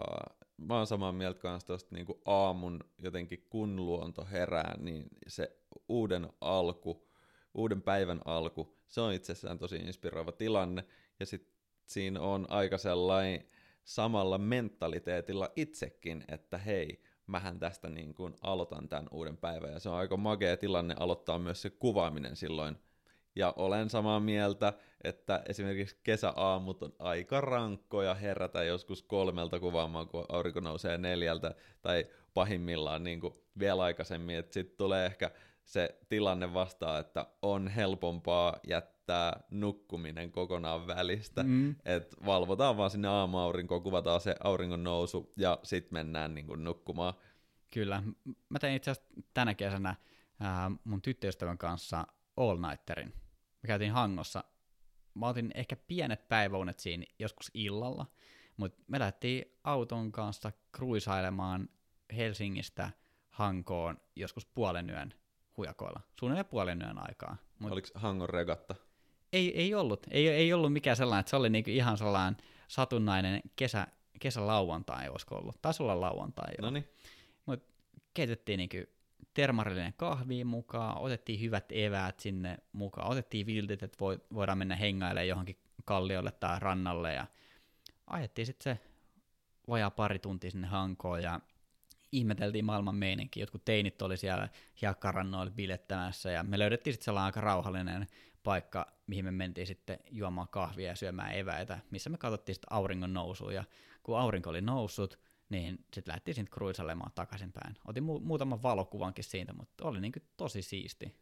mä 0.58 0.78
oon 0.78 0.88
samaa 0.88 1.12
mieltä 1.12 1.39
kanssa 1.39 1.68
tosta 1.68 1.96
niin 1.96 2.08
aamun 2.26 2.80
jotenkin 2.98 3.48
kun 3.50 3.76
luonto 3.76 4.28
herää, 4.32 4.76
niin 4.80 5.08
se 5.28 5.58
uuden 5.89 6.30
alku, 6.42 7.08
uuden 7.54 7.82
päivän 7.82 8.22
alku, 8.26 8.78
se 8.88 9.02
on 9.02 9.13
itsessään 9.13 9.58
tosi 9.58 9.76
inspiroiva 9.76 10.32
tilanne. 10.32 10.84
Ja 11.20 11.26
sitten 11.26 11.54
siinä 11.86 12.22
on 12.22 12.46
aika 12.50 12.78
sellainen 12.78 13.46
samalla 13.84 14.38
mentaliteetilla 14.38 15.50
itsekin, 15.56 16.24
että 16.28 16.58
hei, 16.58 17.04
mähän 17.28 17.60
tästä 17.60 17.89
niin 17.89 18.13
kuin 18.13 18.36
aloitan 18.42 18.89
tämän 18.89 19.08
uuden 19.12 19.38
päivän. 19.38 19.72
Ja 19.72 19.80
se 19.80 19.89
on 19.89 19.96
aika 19.96 20.18
magea 20.18 20.58
tilanne 20.58 20.96
aloittaa 21.00 21.39
myös 21.39 21.62
se 21.62 21.70
kuvaaminen 21.70 22.36
silloin. 22.36 22.78
Ja 23.36 23.54
olen 23.56 23.89
samaa 23.89 24.19
mieltä, 24.19 24.74
että 25.04 25.43
esimerkiksi 25.50 25.98
kesäaamut 26.04 26.84
on 26.84 26.93
aika 27.00 27.41
rankkoja 27.41 28.13
herätä 28.13 28.63
joskus 28.63 29.04
kolmelta 29.04 29.60
kuvaamaan, 29.60 30.08
kun 30.08 30.26
aurinko 30.30 30.60
nousee 30.60 30.98
neljältä, 30.98 31.56
tai 31.82 32.08
pahimmillaan 32.34 33.04
niin 33.04 33.19
kuin 33.19 33.34
vielä 33.60 33.84
aikaisemmin, 33.84 34.36
että 34.36 34.54
sitten 34.54 34.78
tulee 34.78 35.06
ehkä 35.06 35.32
se 35.65 36.00
tilanne 36.10 36.54
vastaan, 36.54 37.00
että 37.00 37.26
on 37.41 37.67
helpompaa 37.67 38.60
jättää 38.67 39.43
nukkuminen 39.52 40.32
kokonaan 40.32 40.88
välistä, 40.88 41.43
mm. 41.43 41.76
että 41.86 42.17
valvotaan 42.26 42.78
vaan 42.78 42.89
sinne 42.89 43.08
aamuaurinkoon, 43.08 43.84
kuvataan 43.84 44.22
se 44.22 44.36
auringon 44.43 44.84
nousu 44.84 45.34
ja 45.38 45.60
sitten 45.63 45.93
mennään 45.93 46.36
niin 46.36 46.48
kuin 46.48 46.63
nukkumaan. 46.63 47.13
Kyllä. 47.74 48.04
Mä 48.50 48.60
tein 48.60 48.76
itse 48.76 48.91
asiassa 48.91 49.22
tänä 49.34 49.56
kesänä 49.56 49.96
ää, 50.39 50.72
mun 50.84 51.02
tyttöystävän 51.02 51.58
kanssa 51.58 52.08
all 52.38 52.58
nighterin. 52.69 53.13
Me 53.63 53.67
käytiin 53.67 53.91
Hangossa. 53.91 54.43
Mä 55.13 55.28
otin 55.28 55.52
ehkä 55.56 55.76
pienet 55.76 56.28
päiväunet 56.28 56.80
siinä 56.80 57.06
joskus 57.19 57.52
illalla, 57.54 58.06
mutta 58.58 58.84
me 58.88 58.99
lähdettiin 58.99 59.45
auton 59.63 60.12
kanssa 60.12 60.52
kruisailemaan 60.71 61.69
Helsingistä 62.15 62.91
Hankoon 63.30 63.97
joskus 64.15 64.45
puolen 64.45 64.89
yön 64.89 65.13
hujakoilla. 65.58 66.02
Suunnilleen 66.19 66.45
puolen 66.45 66.82
yön 66.82 66.97
aikaa. 67.08 67.38
Mut 67.60 67.71
Oliko 67.71 67.88
Hangon 67.95 68.30
regatta? 68.30 68.76
Ei, 69.34 69.60
ei 69.60 69.73
ollut. 69.73 70.08
Ei, 70.12 70.28
ei 70.28 70.54
ollut 70.54 70.73
mikään 70.73 70.97
sellainen, 70.97 71.19
että 71.19 71.30
se 71.30 71.36
oli 71.36 71.49
niinku 71.49 71.71
ihan 71.71 71.97
sellainen 71.97 72.38
satunnainen 72.67 73.41
kesä, 73.56 73.88
kesälauantai, 74.19 75.10
olisiko 75.10 75.36
ollut. 75.36 75.62
Taisi 75.62 75.84
olla 75.84 76.02
lauantai 76.02 76.54
jo. 76.62 76.71
Mutta 77.45 77.73
keitettiin 78.13 78.58
niinku 78.58 78.78
termarillinen 79.34 79.93
kahvi 79.98 80.43
mukaan, 80.43 80.98
otettiin 80.98 81.41
hyvät 81.41 81.65
eväät 81.72 82.19
sinne 82.19 82.58
mukaan, 82.74 83.12
otettiin 83.12 83.46
viltit, 83.46 83.84
että 83.84 83.98
voidaan 84.34 84.58
mennä 84.58 84.76
hengailemaan 84.76 85.28
johonkin 85.28 85.58
kalliolle 85.86 86.32
tai 86.32 86.60
rannalle 86.60 87.13
ja 87.13 87.28
ajettiin 88.08 88.46
sitten 88.46 88.76
se 88.76 88.84
vajaa 89.67 89.91
pari 89.91 90.19
tuntia 90.19 90.52
sinne 90.52 90.67
Hankoon 90.67 91.24
ja 91.24 91.39
ihmeteltiin 92.12 92.65
maailman 92.65 92.96
meininki. 92.96 93.39
Jotkut 93.39 93.65
teinit 93.65 94.02
oli 94.02 94.17
siellä 94.17 94.50
hiekkarannoilla 94.82 95.52
bilettämässä 95.52 96.32
ja 96.32 96.43
me 96.43 96.60
löydettiin 96.60 96.93
sitten 96.93 97.06
sellainen 97.06 97.26
aika 97.26 97.41
rauhallinen 97.41 98.08
paikka, 98.43 98.88
mihin 99.08 99.26
me 99.26 99.32
mentiin 99.32 99.67
sitten 99.67 100.00
juomaan 100.12 100.48
kahvia 100.48 100.88
ja 100.88 100.96
syömään 100.96 101.36
eväitä, 101.36 101.80
missä 101.91 102.10
me 102.10 102.17
katsottiin 102.17 102.56
sitten 102.56 102.74
auringon 102.74 103.13
nousua 103.13 103.54
ja 103.54 103.63
kun 104.04 104.19
aurinko 104.19 104.50
oli 104.50 104.62
noussut, 104.62 105.19
niin 105.54 105.86
sitten 105.94 106.12
lähdettiin 106.12 106.36
sitten 106.36 106.52
kruisalemaan 106.54 107.12
takaisinpäin. 107.16 107.76
Otin 107.88 108.04
mu- 108.04 108.20
muutaman 108.20 108.63
valokuvankin 108.63 109.24
siitä, 109.24 109.54
mutta 109.54 109.88
oli 109.88 110.02
niin 110.02 110.13
tosi 110.38 110.62
siisti. 110.62 111.16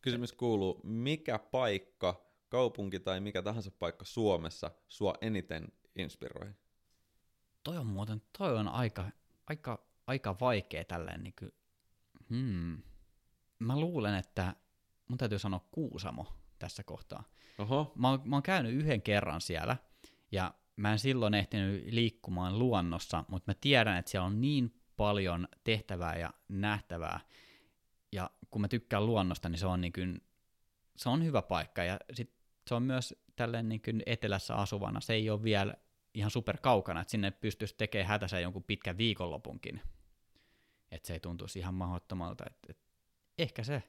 Kysymys 0.00 0.32
kuuluu, 0.32 0.80
mikä 0.84 1.38
paikka, 1.38 2.28
kaupunki 2.48 3.00
tai 3.00 3.20
mikä 3.20 3.42
tahansa 3.42 3.70
paikka 3.70 4.04
Suomessa 4.04 4.70
sua 4.88 5.14
eniten 5.20 5.72
inspiroi? 5.96 6.52
Toi 7.64 7.76
on 7.76 7.86
muuten, 7.86 8.22
toi 8.38 8.58
on 8.58 8.68
aika, 8.68 9.04
aika, 9.46 9.86
aika 10.06 10.36
vaikea 10.40 10.84
tälleen 10.84 11.22
niin 11.22 11.34
kuin, 11.38 11.52
hmm. 12.30 12.82
Mä 13.58 13.80
luulen, 13.80 14.14
että 14.14 14.54
mun 15.08 15.18
täytyy 15.18 15.38
sanoa 15.38 15.68
Kuusamo 15.70 16.26
tässä 16.58 16.82
kohtaa. 16.82 17.24
Oho. 17.58 17.92
Mä, 17.96 18.10
oon, 18.10 18.22
mä 18.24 18.36
oon 18.36 18.42
käynyt 18.42 18.72
yhden 18.72 19.02
kerran 19.02 19.40
siellä, 19.40 19.76
ja 20.32 20.54
mä 20.78 20.92
en 20.92 20.98
silloin 20.98 21.34
ehtinyt 21.34 21.92
liikkumaan 21.92 22.58
luonnossa, 22.58 23.24
mutta 23.28 23.50
mä 23.50 23.54
tiedän, 23.60 23.96
että 23.96 24.10
siellä 24.10 24.26
on 24.26 24.40
niin 24.40 24.82
paljon 24.96 25.48
tehtävää 25.64 26.16
ja 26.16 26.32
nähtävää, 26.48 27.20
ja 28.12 28.30
kun 28.50 28.60
mä 28.60 28.68
tykkään 28.68 29.06
luonnosta, 29.06 29.48
niin 29.48 29.58
se 29.58 29.66
on, 29.66 29.80
niin 29.80 29.92
kuin, 29.92 30.22
se 30.96 31.08
on 31.08 31.24
hyvä 31.24 31.42
paikka, 31.42 31.84
ja 31.84 31.98
sit 32.12 32.32
se 32.66 32.74
on 32.74 32.82
myös 32.82 33.14
tälleen 33.36 33.68
niin 33.68 33.82
kuin 33.82 34.02
etelässä 34.06 34.54
asuvana, 34.54 35.00
se 35.00 35.12
ei 35.12 35.30
ole 35.30 35.42
vielä 35.42 35.74
ihan 36.14 36.30
super 36.30 36.56
kaukana, 36.62 37.00
että 37.00 37.10
sinne 37.10 37.30
pystyisi 37.30 37.74
tekemään 37.78 38.08
hätänsä 38.08 38.40
jonkun 38.40 38.64
pitkän 38.64 38.98
viikonlopunkin, 38.98 39.80
että 40.90 41.06
se 41.06 41.12
ei 41.12 41.20
tuntuisi 41.20 41.58
ihan 41.58 41.74
mahdottomalta, 41.74 42.44
että, 42.46 42.66
että 42.70 42.84
ehkä 43.38 43.64
se 43.64 43.82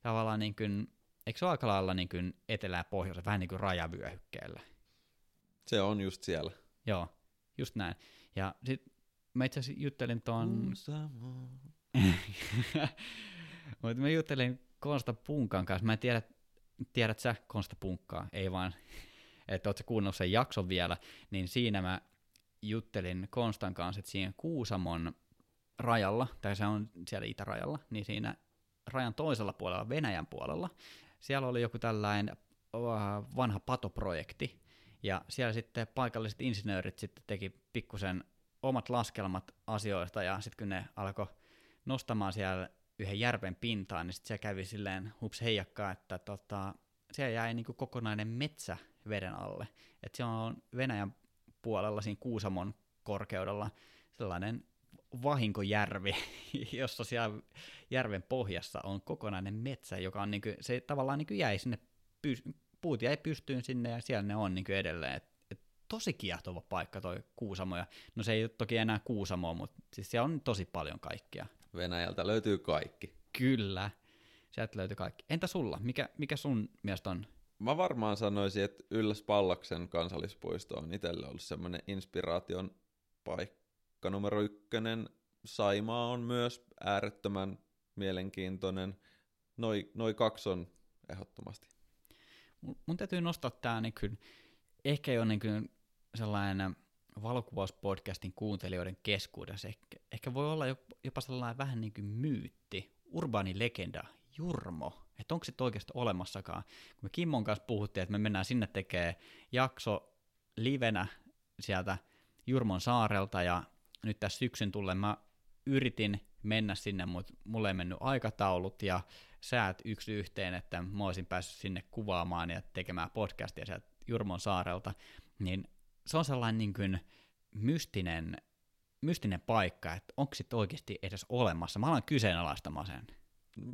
tavallaan 0.00 0.40
niin 0.40 0.56
kuin, 0.56 0.92
eikö 1.26 1.38
se 1.38 1.44
ole 1.44 1.50
aika 1.50 1.66
lailla 1.66 1.94
niin 1.94 2.08
kuin 2.08 2.34
etelä- 2.48 2.76
ja 2.76 2.84
pohjois, 2.84 3.24
vähän 3.26 3.40
niin 3.40 3.48
kuin 3.48 3.60
rajavyöhykkeellä. 3.60 4.60
Se 5.70 5.80
on 5.80 6.00
just 6.00 6.22
siellä. 6.22 6.50
Joo, 6.86 7.08
just 7.58 7.74
näin. 7.76 7.94
Ja 8.36 8.54
sit 8.64 8.92
mä 9.34 9.44
itse 9.44 9.60
asiassa 9.60 9.82
juttelin 9.82 10.22
tuon... 10.22 10.72
Mutta 13.82 14.00
mä 14.00 14.08
juttelin 14.08 14.60
Konsta 14.80 15.12
Punkan 15.14 15.66
kanssa. 15.66 15.86
Mä 15.86 15.92
en 15.92 15.98
tiedä, 15.98 16.22
tiedät 16.92 17.18
sä 17.18 17.34
Konsta 17.46 17.76
Punkkaa, 17.80 18.28
ei 18.32 18.52
vaan, 18.52 18.74
että 19.48 19.68
oot 19.68 19.78
sä 19.78 19.84
kuunnellut 19.84 20.16
sen 20.16 20.32
jakson 20.32 20.68
vielä, 20.68 20.96
niin 21.30 21.48
siinä 21.48 21.82
mä 21.82 22.00
juttelin 22.62 23.28
Konstan 23.30 23.74
kanssa, 23.74 23.98
että 23.98 24.10
siinä 24.10 24.32
Kuusamon 24.36 25.14
rajalla, 25.78 26.26
tai 26.40 26.56
se 26.56 26.66
on 26.66 26.90
siellä 27.08 27.26
itärajalla, 27.26 27.78
niin 27.90 28.04
siinä 28.04 28.36
rajan 28.86 29.14
toisella 29.14 29.52
puolella, 29.52 29.88
Venäjän 29.88 30.26
puolella, 30.26 30.70
siellä 31.20 31.48
oli 31.48 31.62
joku 31.62 31.78
tällainen 31.78 32.36
vanha 33.36 33.60
patoprojekti, 33.60 34.59
ja 35.02 35.24
siellä 35.28 35.52
sitten 35.52 35.86
paikalliset 35.94 36.40
insinöörit 36.40 36.98
sitten 36.98 37.24
teki 37.26 37.52
pikkusen 37.72 38.24
omat 38.62 38.88
laskelmat 38.88 39.54
asioista, 39.66 40.22
ja 40.22 40.40
sitten 40.40 40.64
kun 40.64 40.68
ne 40.68 40.84
alkoi 40.96 41.26
nostamaan 41.84 42.32
siellä 42.32 42.68
yhden 42.98 43.20
järven 43.20 43.54
pintaan, 43.54 44.06
niin 44.06 44.14
sitten 44.14 44.28
se 44.28 44.38
kävi 44.38 44.64
silleen 44.64 45.12
hups 45.20 45.40
heijakkaa, 45.40 45.90
että 45.90 46.18
tota, 46.18 46.74
siellä 47.12 47.30
jäi 47.30 47.54
niin 47.54 47.64
kuin 47.64 47.76
kokonainen 47.76 48.28
metsä 48.28 48.76
veden 49.08 49.34
alle. 49.34 49.68
Että 50.02 50.16
se 50.16 50.24
on 50.24 50.62
Venäjän 50.76 51.14
puolella 51.62 52.00
siinä 52.00 52.18
Kuusamon 52.20 52.74
korkeudella 53.02 53.70
sellainen 54.12 54.64
vahinkojärvi, 55.22 56.14
jossa 56.72 57.04
siellä 57.04 57.38
järven 57.90 58.22
pohjassa 58.22 58.80
on 58.84 59.00
kokonainen 59.00 59.54
metsä, 59.54 59.98
joka 59.98 60.22
on 60.22 60.30
niin 60.30 60.40
kuin, 60.40 60.56
se 60.60 60.80
tavallaan 60.80 61.18
niin 61.18 61.26
kuin 61.26 61.38
jäi 61.38 61.58
sinne, 61.58 61.78
puut 62.80 63.02
jäi 63.02 63.16
pystyyn 63.16 63.64
sinne 63.64 63.90
ja 63.90 64.00
siellä 64.00 64.22
ne 64.22 64.36
on 64.36 64.54
niin 64.54 64.64
kuin 64.64 64.76
edelleen. 64.76 65.14
Et, 65.14 65.24
et 65.50 65.60
tosi 65.88 66.12
kiehtova 66.12 66.60
paikka 66.60 67.00
toi 67.00 67.22
Kuusamo, 67.36 67.76
ja 67.76 67.86
no 68.14 68.22
se 68.22 68.32
ei 68.32 68.42
ole 68.42 68.48
toki 68.48 68.76
enää 68.76 69.00
Kuusamo, 69.04 69.54
mutta 69.54 69.82
siis 69.92 70.10
siellä 70.10 70.24
on 70.24 70.40
tosi 70.40 70.64
paljon 70.64 71.00
kaikkia. 71.00 71.46
Venäjältä 71.74 72.26
löytyy 72.26 72.58
kaikki. 72.58 73.14
Kyllä, 73.38 73.90
sieltä 74.50 74.78
löytyy 74.78 74.96
kaikki. 74.96 75.24
Entä 75.30 75.46
sulla? 75.46 75.78
Mikä, 75.82 76.08
mikä 76.18 76.36
sun 76.36 76.68
mielestä 76.82 77.10
on? 77.10 77.26
Mä 77.58 77.76
varmaan 77.76 78.16
sanoisin, 78.16 78.64
että 78.64 78.84
Ylläs 78.90 79.22
Pallaksen 79.22 79.88
kansallispuisto 79.88 80.78
on 80.78 80.94
itselle 80.94 81.26
ollut 81.26 81.42
semmoinen 81.42 81.82
inspiraation 81.86 82.70
paikka 83.24 84.10
numero 84.10 84.42
ykkönen. 84.42 85.08
Saimaa 85.44 86.10
on 86.10 86.20
myös 86.20 86.66
äärettömän 86.80 87.58
mielenkiintoinen. 87.96 88.96
Noi, 89.56 89.90
noi 89.94 90.14
kaksi 90.14 90.48
on 90.48 90.66
ehdottomasti. 91.08 91.68
Mun, 92.86 92.96
täytyy 92.96 93.20
nostaa 93.20 93.50
tää 93.50 93.80
niin 93.80 93.92
kyllä, 93.92 94.16
ehkä 94.84 95.12
jo 95.12 95.24
niin 95.24 95.40
kuin 95.40 95.70
sellainen 96.14 96.76
valokuvauspodcastin 97.22 98.32
kuuntelijoiden 98.32 98.96
keskuudessa. 99.02 99.68
Ehkä, 99.68 99.96
ehkä 100.12 100.34
voi 100.34 100.52
olla 100.52 100.64
jopa 101.04 101.20
sellainen 101.20 101.58
vähän 101.58 101.80
niin 101.80 101.94
kuin 101.94 102.04
myytti, 102.04 103.00
urbaani 103.04 103.58
legenda, 103.58 104.04
Jurmo, 104.38 105.02
että 105.18 105.34
onko 105.34 105.44
se 105.44 105.52
oikeasti 105.60 105.92
olemassakaan. 105.94 106.62
Kun 106.62 107.02
me 107.02 107.08
Kimmon 107.12 107.44
kanssa 107.44 107.64
puhuttiin, 107.64 108.02
että 108.02 108.12
me 108.12 108.18
mennään 108.18 108.44
sinne 108.44 108.66
tekemään 108.66 109.14
jakso 109.52 110.14
livenä 110.56 111.06
sieltä 111.60 111.98
Jurmon 112.46 112.80
saarelta, 112.80 113.42
ja 113.42 113.62
nyt 114.02 114.20
tässä 114.20 114.38
syksyn 114.38 114.72
tullen 114.72 114.98
mä 114.98 115.16
yritin 115.66 116.20
mennä 116.42 116.74
sinne, 116.74 117.06
mutta 117.06 117.34
mulle 117.44 117.68
ei 117.68 117.74
mennyt 117.74 117.98
aikataulut 118.00 118.82
ja 118.82 119.00
säät 119.40 119.82
yksi 119.84 120.12
yhteen, 120.12 120.54
että 120.54 120.82
mä 120.82 121.04
olisin 121.04 121.26
päässyt 121.26 121.56
sinne 121.60 121.82
kuvaamaan 121.90 122.50
ja 122.50 122.62
tekemään 122.72 123.10
podcastia 123.10 123.66
sieltä 123.66 123.86
Jurmon 124.06 124.40
saarelta, 124.40 124.94
niin 125.38 125.68
se 126.06 126.16
on 126.16 126.24
sellainen 126.24 126.58
niin 126.58 126.72
kuin 126.72 127.00
mystinen, 127.54 128.36
mystinen 129.00 129.40
paikka, 129.40 129.94
että 129.94 130.14
onko 130.16 130.34
se 130.34 130.44
oikeasti 130.52 130.98
edes 131.02 131.26
olemassa. 131.28 131.78
Mä 131.78 131.86
alan 131.86 132.02
kyseenalaistamaan 132.02 132.86
sen. 132.86 133.06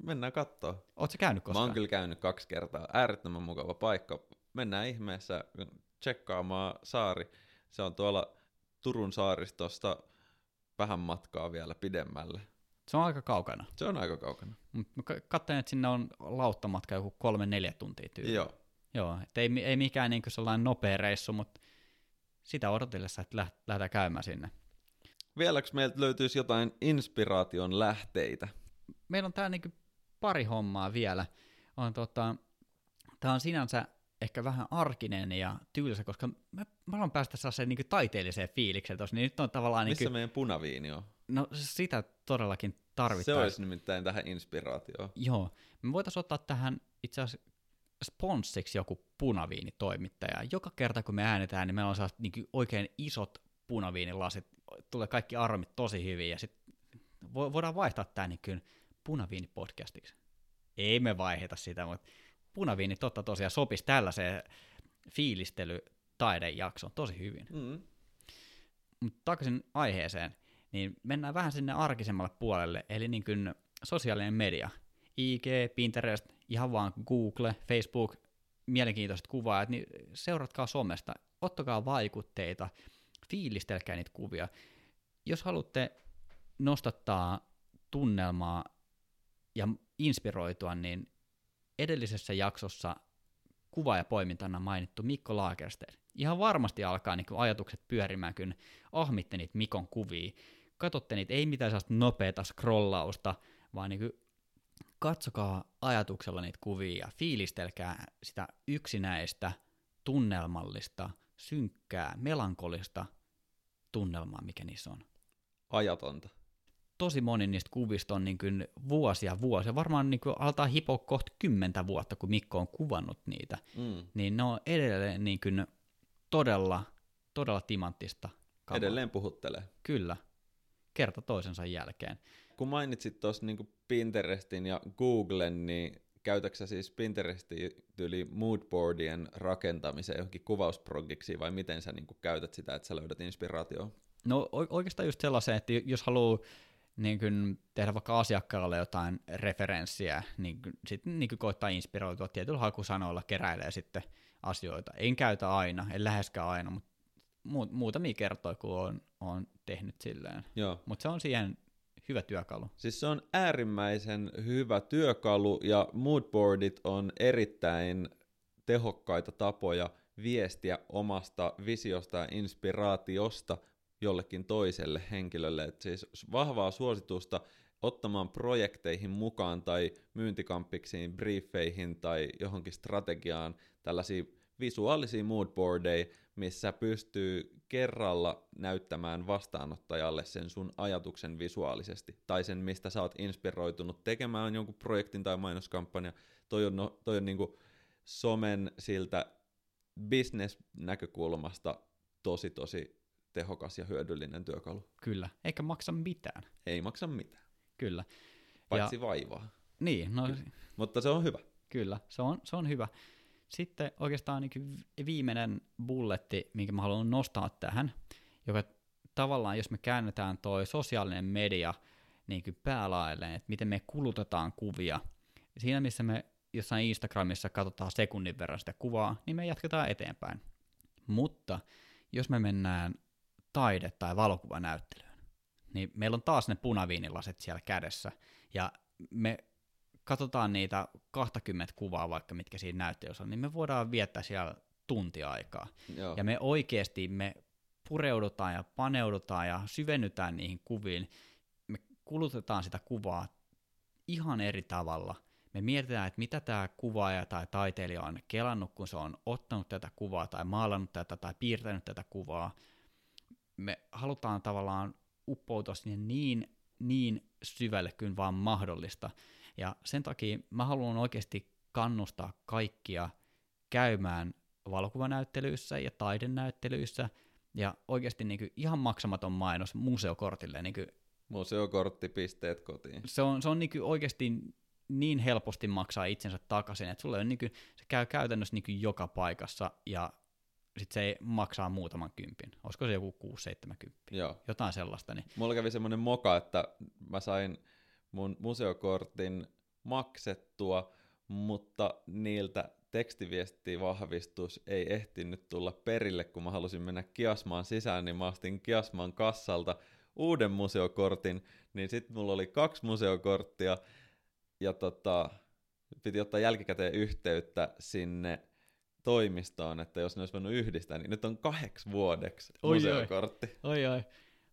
Mennään 0.02 0.32
katsoa. 0.32 0.86
Oletko 0.96 1.16
käynyt 1.18 1.44
koskaan? 1.44 1.62
Mä 1.62 1.66
oon 1.66 1.74
kyllä 1.74 1.88
käynyt 1.88 2.18
kaksi 2.18 2.48
kertaa. 2.48 2.88
Äärettömän 2.92 3.42
mukava 3.42 3.74
paikka. 3.74 4.20
Mennään 4.52 4.86
ihmeessä 4.86 5.44
tsekkaamaan 6.00 6.78
saari. 6.82 7.30
Se 7.70 7.82
on 7.82 7.94
tuolla 7.94 8.36
Turun 8.80 9.12
saaristosta 9.12 9.96
vähän 10.78 10.98
matkaa 10.98 11.52
vielä 11.52 11.74
pidemmälle. 11.74 12.40
Se 12.88 12.96
on 12.96 13.04
aika 13.04 13.22
kaukana. 13.22 13.64
Se 13.76 13.84
on 13.84 13.96
aika 13.96 14.16
kaukana. 14.16 14.54
Mä 14.72 15.02
katsoin, 15.28 15.58
että 15.58 15.70
sinne 15.70 15.88
on 15.88 16.08
lauttamatka 16.20 16.94
joku 16.94 17.10
kolme-neljä 17.10 17.72
tuntia 17.72 18.08
tyyli. 18.14 18.34
Joo. 18.34 18.52
Joo, 18.94 19.18
että 19.22 19.40
ei, 19.40 19.50
ei 19.64 19.76
mikään 19.76 20.10
niin 20.10 20.22
sellainen 20.28 20.64
nopea 20.64 20.96
reissu, 20.96 21.32
mutta 21.32 21.60
sitä 22.42 22.70
odotellessa, 22.70 23.22
että 23.22 23.46
lähdetään 23.66 23.90
käymään 23.90 24.22
sinne. 24.22 24.50
Vieläks 25.38 25.72
meiltä 25.72 26.00
löytyisi 26.00 26.38
jotain 26.38 26.72
inspiraation 26.80 27.78
lähteitä? 27.78 28.48
Meillä 29.08 29.26
on 29.26 29.32
täällä 29.32 29.48
niin 29.48 29.74
pari 30.20 30.44
hommaa 30.44 30.92
vielä. 30.92 31.26
On 31.76 31.92
tota, 31.92 32.36
tämä 33.20 33.34
on 33.34 33.40
sinänsä 33.40 33.86
ehkä 34.26 34.44
vähän 34.44 34.66
arkinen 34.70 35.32
ja 35.32 35.56
tylsä, 35.72 36.04
koska 36.04 36.26
mä, 36.26 36.66
mä 36.86 36.92
haluan 36.92 37.10
päästä 37.10 37.36
sellaiseen 37.36 37.68
niin 37.68 37.88
taiteelliseen 37.88 38.48
fiilikseen 38.48 38.98
tuossa, 38.98 39.16
niin 39.16 39.22
nyt 39.22 39.40
on 39.40 39.50
tavallaan... 39.50 39.88
Missä 39.88 40.04
niin 40.04 40.08
kuin, 40.08 40.12
meidän 40.12 40.30
punaviini 40.30 40.90
on? 40.90 41.02
No 41.28 41.46
sitä 41.52 42.04
todellakin 42.26 42.78
tarvitaan. 42.94 43.24
Se 43.24 43.34
olisi 43.34 43.60
nimittäin 43.60 44.04
tähän 44.04 44.28
inspiraatioon. 44.28 45.10
Joo. 45.14 45.50
Me 45.82 45.92
voitaisiin 45.92 46.20
ottaa 46.20 46.38
tähän 46.38 46.80
itse 47.02 47.22
asiassa 47.22 47.50
sponssiksi 48.04 48.78
joku 48.78 49.06
punaviinitoimittaja. 49.18 50.48
Joka 50.52 50.70
kerta 50.76 51.02
kun 51.02 51.14
me 51.14 51.24
äänetään, 51.24 51.68
niin 51.68 51.74
meillä 51.74 51.90
on 51.90 51.96
niin 52.18 52.48
oikein 52.52 52.88
isot 52.98 53.42
punaviinilasit. 53.66 54.46
Tulee 54.90 55.06
kaikki 55.06 55.36
aromit 55.36 55.76
tosi 55.76 56.04
hyvin 56.04 56.30
ja 56.30 56.38
sitten 56.38 56.74
voidaan 57.32 57.74
vaihtaa 57.74 58.04
tämä 58.04 58.28
niin 58.28 58.62
punaviinipodcastiksi. 59.04 60.14
Ei 60.76 61.00
me 61.00 61.18
vaiheta 61.18 61.56
sitä, 61.56 61.86
mutta 61.86 62.08
punaviini 62.56 62.96
totta 62.96 63.22
tosiaan 63.22 63.50
sopisi 63.50 63.84
tällaiseen 63.84 64.42
fiilistelytaidejaksoon 65.10 66.92
tosi 66.94 67.18
hyvin. 67.18 67.46
Mm. 67.52 67.82
Mutta 69.00 69.20
takaisin 69.24 69.64
aiheeseen, 69.74 70.36
niin 70.72 70.96
mennään 71.02 71.34
vähän 71.34 71.52
sinne 71.52 71.72
arkisemmalle 71.72 72.34
puolelle, 72.38 72.86
eli 72.88 73.08
niin 73.08 73.24
kuin 73.24 73.54
sosiaalinen 73.84 74.34
media. 74.34 74.70
IG, 75.16 75.46
Pinterest, 75.74 76.26
ihan 76.48 76.72
vaan 76.72 76.92
Google, 77.06 77.56
Facebook, 77.68 78.16
mielenkiintoiset 78.66 79.26
kuvaajat, 79.26 79.68
niin 79.68 79.86
seuratkaa 80.14 80.66
somesta, 80.66 81.14
ottakaa 81.40 81.84
vaikutteita, 81.84 82.68
fiilistelkää 83.30 83.96
niitä 83.96 84.10
kuvia. 84.14 84.48
Jos 85.26 85.42
haluatte 85.42 85.90
nostattaa 86.58 87.50
tunnelmaa 87.90 88.64
ja 89.54 89.68
inspiroitua, 89.98 90.74
niin 90.74 91.08
edellisessä 91.78 92.32
jaksossa 92.32 92.96
kuva- 93.70 93.96
ja 93.96 94.04
poimintana 94.04 94.60
mainittu 94.60 95.02
Mikko 95.02 95.36
Lagerstedt. 95.36 96.00
Ihan 96.14 96.38
varmasti 96.38 96.84
alkaa 96.84 97.16
niin 97.16 97.26
ajatukset 97.36 97.80
pyörimään, 97.88 98.34
kun 98.34 98.54
ahmitte 98.92 99.36
niitä 99.36 99.58
Mikon 99.58 99.88
kuvia. 99.88 100.32
Katsotte 100.78 101.14
niitä, 101.14 101.34
ei 101.34 101.46
mitään 101.46 101.70
sellaista 101.70 101.94
nopeata 101.94 102.44
scrollausta, 102.44 103.34
vaan 103.74 103.90
niin 103.90 104.12
katsokaa 104.98 105.64
ajatuksella 105.80 106.40
niitä 106.40 106.58
kuvia 106.60 107.06
ja 107.06 107.12
fiilistelkää 107.16 108.04
sitä 108.22 108.48
yksinäistä, 108.68 109.52
tunnelmallista, 110.04 111.10
synkkää, 111.36 112.14
melankolista 112.16 113.06
tunnelmaa, 113.92 114.42
mikä 114.42 114.64
niissä 114.64 114.90
on. 114.90 114.98
Ajatonta 115.70 116.28
tosi 116.98 117.20
moni 117.20 117.46
niistä 117.46 117.68
kuvista 117.70 118.14
on 118.14 118.24
niin 118.24 118.38
kuin 118.38 118.68
vuosia 118.88 119.40
vuosia, 119.40 119.74
varmaan 119.74 120.10
niin 120.10 120.20
kuin 120.20 120.34
altaa 120.38 120.66
hipoa 120.66 120.98
kohta 120.98 121.32
kymmentä 121.38 121.86
vuotta, 121.86 122.16
kun 122.16 122.30
Mikko 122.30 122.58
on 122.58 122.68
kuvannut 122.68 123.18
niitä, 123.26 123.58
mm. 123.76 124.06
niin 124.14 124.36
ne 124.36 124.42
on 124.42 124.60
edelleen 124.66 125.24
niin 125.24 125.40
kuin 125.40 125.66
todella, 126.30 126.82
todella 127.34 127.60
timanttista 127.60 128.28
kamaa. 128.64 128.78
Edelleen 128.78 129.10
puhuttelee. 129.10 129.62
Kyllä, 129.82 130.16
kerta 130.94 131.22
toisensa 131.22 131.66
jälkeen. 131.66 132.18
Kun 132.56 132.68
mainitsit 132.68 133.20
tuossa 133.20 133.46
niin 133.46 133.68
Pinterestin 133.88 134.66
ja 134.66 134.80
Googlen, 134.98 135.66
niin 135.66 136.00
käytäksä 136.22 136.66
siis 136.66 136.90
Pinterestin 136.90 137.70
yli 137.98 138.24
moodboardien 138.30 139.28
rakentamiseen 139.32 140.18
johonkin 140.18 140.44
kuvausprogiksi 140.44 141.38
vai 141.38 141.50
miten 141.50 141.82
sä 141.82 141.92
niin 141.92 142.06
käytät 142.20 142.54
sitä, 142.54 142.74
että 142.74 142.88
sä 142.88 142.96
löydät 142.96 143.20
inspiraatioa? 143.20 143.90
No 144.24 144.48
oikeastaan 144.52 145.06
just 145.06 145.20
sellaisen, 145.20 145.56
että 145.56 145.72
jos 145.84 146.02
haluaa 146.02 146.38
niin 146.96 147.18
kuin 147.18 147.58
tehdä 147.74 147.94
vaikka 147.94 148.20
asiakkaalle 148.20 148.76
jotain 148.76 149.20
referenssiä, 149.28 150.22
niin 150.38 150.60
sitten 150.86 151.18
niin 151.18 151.38
koittaa 151.38 151.68
inspiroitua 151.68 152.28
tietyllä 152.28 152.58
hakusanoilla, 152.58 153.22
keräilee 153.26 153.70
sitten 153.70 154.02
asioita. 154.42 154.92
En 154.96 155.16
käytä 155.16 155.56
aina, 155.56 155.86
en 155.92 156.04
läheskään 156.04 156.48
aina, 156.48 156.70
mutta 156.70 156.90
mu- 157.48 157.72
muutamia 157.72 158.14
kertoja, 158.14 158.54
kun 158.54 158.78
on, 158.78 159.00
on 159.20 159.46
tehnyt 159.66 160.00
silleen. 160.00 160.44
Mutta 160.86 161.02
se 161.02 161.08
on 161.08 161.20
siihen 161.20 161.58
hyvä 162.08 162.22
työkalu. 162.22 162.70
Siis 162.76 163.00
se 163.00 163.06
on 163.06 163.22
äärimmäisen 163.32 164.30
hyvä 164.44 164.80
työkalu, 164.80 165.60
ja 165.62 165.88
moodboardit 165.92 166.80
on 166.84 167.12
erittäin 167.20 168.08
tehokkaita 168.66 169.32
tapoja 169.32 169.90
viestiä 170.22 170.78
omasta 170.88 171.54
visiosta 171.66 172.16
ja 172.16 172.28
inspiraatiosta 172.30 173.58
jollekin 174.00 174.44
toiselle 174.44 175.02
henkilölle. 175.10 175.64
Et 175.64 175.80
siis 175.80 176.06
vahvaa 176.32 176.70
suositusta 176.70 177.40
ottamaan 177.82 178.28
projekteihin 178.28 179.10
mukaan 179.10 179.62
tai 179.62 179.92
myyntikampiksiin, 180.14 181.16
briefeihin 181.16 182.00
tai 182.00 182.28
johonkin 182.40 182.72
strategiaan 182.72 183.54
tällaisia 183.82 184.24
visuaalisia 184.60 185.24
moodboardeja, 185.24 186.06
missä 186.36 186.72
pystyy 186.72 187.62
kerralla 187.68 188.48
näyttämään 188.58 189.26
vastaanottajalle 189.26 190.24
sen 190.24 190.50
sun 190.50 190.72
ajatuksen 190.76 191.38
visuaalisesti, 191.38 192.18
tai 192.26 192.44
sen, 192.44 192.58
mistä 192.58 192.90
sä 192.90 193.02
oot 193.02 193.14
inspiroitunut 193.18 194.04
tekemään 194.04 194.54
jonkun 194.54 194.74
projektin 194.74 195.22
tai 195.22 195.36
mainoskampanja. 195.36 196.12
Toi 196.48 196.66
on, 196.66 196.76
no, 196.76 197.00
toi 197.04 197.16
on 197.16 197.24
niinku 197.24 197.58
somen 198.04 198.70
siltä 198.78 199.26
business-näkökulmasta 200.10 201.80
tosi 202.22 202.50
tosi 202.50 203.05
tehokas 203.36 203.78
ja 203.78 203.84
hyödyllinen 203.84 204.44
työkalu. 204.44 204.88
Kyllä, 205.02 205.28
eikä 205.44 205.62
maksa 205.62 205.92
mitään. 205.92 206.42
Ei 206.66 206.82
maksa 206.82 207.06
mitään. 207.06 207.44
Kyllä. 207.78 208.04
paitsi 208.68 208.96
ja, 208.96 209.00
vaivaa. 209.00 209.48
Niin, 209.80 210.14
no... 210.14 210.28
Mutta 210.76 211.00
se 211.00 211.08
on 211.08 211.24
hyvä. 211.24 211.38
Kyllä, 211.68 212.00
se 212.08 212.22
on, 212.22 212.40
se 212.44 212.56
on 212.56 212.68
hyvä. 212.68 212.88
Sitten 213.48 213.90
oikeastaan 214.00 214.42
niin 214.42 214.84
viimeinen 215.06 215.60
bulletti, 215.86 216.50
minkä 216.54 216.72
mä 216.72 216.82
haluan 216.82 217.10
nostaa 217.10 217.48
tähän, 217.48 217.92
joka 218.46 218.64
tavallaan, 219.14 219.56
jos 219.56 219.70
me 219.70 219.78
käännetään 219.78 220.38
toi 220.38 220.66
sosiaalinen 220.66 221.24
media 221.24 221.74
niin 222.26 222.42
kuin 222.42 222.56
päälailleen, 222.62 223.32
että 223.32 223.48
miten 223.48 223.68
me 223.68 223.80
kulutetaan 223.86 224.52
kuvia. 224.52 225.00
Siinä, 225.58 225.80
missä 225.80 226.02
me 226.02 226.24
jossain 226.52 226.86
Instagramissa 226.86 227.48
katsotaan 227.48 227.90
sekunnin 227.90 228.38
verran 228.38 228.58
sitä 228.58 228.74
kuvaa, 228.78 229.22
niin 229.26 229.36
me 229.36 229.46
jatketaan 229.46 229.90
eteenpäin. 229.90 230.40
Mutta 231.06 231.60
jos 232.12 232.28
me 232.28 232.38
mennään 232.38 232.94
taide- 233.56 233.92
tai 233.98 234.16
valokuvanäyttelyyn, 234.16 235.12
niin 235.74 235.90
meillä 235.94 236.14
on 236.14 236.22
taas 236.22 236.48
ne 236.48 236.54
punaviinilaset 236.54 237.40
siellä 237.40 237.60
kädessä, 237.60 238.12
ja 238.54 238.72
me 239.10 239.38
katsotaan 240.04 240.52
niitä 240.52 240.88
20 241.10 241.72
kuvaa 241.76 242.10
vaikka, 242.10 242.34
mitkä 242.34 242.58
siinä 242.58 242.78
näyttelyssä 242.84 243.22
on, 243.22 243.30
niin 243.30 243.40
me 243.40 243.52
voidaan 243.52 243.90
viettää 243.90 244.22
siellä 244.22 244.54
tuntiaikaa. 244.86 245.66
Joo. 245.96 246.14
Ja 246.16 246.24
me 246.24 246.38
oikeasti 246.40 247.08
me 247.08 247.34
pureudutaan 247.88 248.54
ja 248.54 248.64
paneudutaan 248.76 249.48
ja 249.48 249.60
syvennytään 249.66 250.36
niihin 250.36 250.60
kuviin. 250.64 251.10
Me 251.68 251.78
kulutetaan 252.04 252.64
sitä 252.64 252.78
kuvaa 252.78 253.28
ihan 254.08 254.40
eri 254.40 254.62
tavalla. 254.62 255.14
Me 255.54 255.60
mietitään, 255.60 256.06
että 256.06 256.18
mitä 256.18 256.40
tämä 256.40 256.68
kuvaaja 256.76 257.26
tai 257.26 257.46
taiteilija 257.50 258.02
on 258.02 258.18
kelannut, 258.28 258.72
kun 258.74 258.88
se 258.88 258.96
on 258.96 259.16
ottanut 259.26 259.68
tätä 259.68 259.90
kuvaa 259.96 260.26
tai 260.26 260.44
maalannut 260.44 260.92
tätä 260.92 261.16
tai 261.16 261.34
piirtänyt 261.38 261.84
tätä 261.84 262.04
kuvaa. 262.10 262.54
Me 263.56 263.78
halutaan 263.92 264.42
tavallaan 264.42 264.94
uppoutua 265.28 265.74
sinne 265.74 265.96
niin, 265.96 266.56
niin 266.78 267.30
syvälle 267.42 267.92
kuin 267.92 268.16
vaan 268.16 268.34
mahdollista. 268.34 269.10
Ja 269.56 269.76
sen 269.84 270.02
takia 270.02 270.38
mä 270.50 270.64
haluan 270.64 270.96
oikeasti 270.96 271.48
kannustaa 271.72 272.32
kaikkia 272.46 273.10
käymään 273.70 274.34
valokuvanäyttelyissä 274.70 275.78
ja 275.78 275.90
taidenäyttelyissä, 275.90 277.10
ja 277.54 277.74
oikeasti 277.88 278.24
niin 278.24 278.38
kuin 278.38 278.52
ihan 278.56 278.78
maksamaton 278.78 279.32
mainos 279.32 279.74
museokortille. 279.74 280.62
Niin 280.62 280.74
kuin, 280.74 280.86
Museokorttipisteet 281.28 282.60
kotiin. 282.60 283.02
Se 283.04 283.22
on, 283.22 283.42
se 283.42 283.48
on 283.48 283.58
niin 283.58 283.70
kuin 283.70 283.82
oikeasti 283.82 284.32
niin 284.88 285.18
helposti 285.18 285.68
maksaa 285.68 286.04
itsensä 286.04 286.38
takaisin, 286.48 286.88
että 286.88 287.02
sulle 287.02 287.18
on 287.18 287.28
niin 287.28 287.38
kuin, 287.38 287.52
se 287.76 287.84
käy 287.88 288.06
käytännössä 288.06 288.56
niin 288.56 288.62
kuin 288.62 288.82
joka 288.82 289.08
paikassa, 289.08 289.70
ja 289.86 290.12
sitten 290.78 290.94
se 291.02 291.16
maksaa 291.20 291.68
muutaman 291.68 292.10
kympin. 292.16 292.50
Olisiko 292.64 292.86
se 292.86 292.92
joku 292.92 293.16
6-70? 293.86 293.90
Joo. 294.10 294.42
Jotain 294.48 294.72
sellaista. 294.72 295.14
Niin. 295.14 295.24
Mulla 295.36 295.54
kävi 295.54 295.70
semmoinen 295.70 295.98
moka, 295.98 296.36
että 296.36 296.64
mä 297.10 297.20
sain 297.20 297.58
mun 298.12 298.36
museokortin 298.38 299.46
maksettua, 299.82 300.92
mutta 301.28 301.94
niiltä 302.06 302.70
tekstiviestivahvistus 302.90 304.60
ei 304.66 304.92
ehtinyt 304.92 305.48
tulla 305.48 305.72
perille, 305.72 306.24
kun 306.24 306.42
mä 306.42 306.50
halusin 306.50 306.82
mennä 306.82 307.02
Kiasmaan 307.02 307.64
sisään, 307.64 308.04
niin 308.04 308.16
mä 308.16 308.26
ostin 308.26 308.60
Kiasmaan 308.60 309.12
kassalta 309.12 309.76
uuden 310.16 310.50
museokortin, 310.50 311.44
niin 311.72 311.90
sitten 311.90 312.16
mulla 312.16 312.32
oli 312.32 312.46
kaksi 312.46 312.86
museokorttia, 312.86 313.78
ja 314.60 314.72
tota, 314.72 315.30
piti 316.02 316.20
ottaa 316.20 316.40
jälkikäteen 316.40 316.94
yhteyttä 316.94 317.74
sinne 317.80 318.45
toimistoon, 319.06 319.80
että 319.80 320.00
jos 320.00 320.16
ne 320.16 320.22
olisi 320.22 320.32
voinut 320.32 320.52
yhdistää, 320.52 320.98
niin 320.98 321.10
nyt 321.10 321.24
on 321.24 321.38
kahdeksi 321.38 321.90
vuodeksi 321.90 322.52
oi 322.62 322.74
museokortti. 322.74 323.58
Oi 323.62 323.86
oi, 323.86 324.04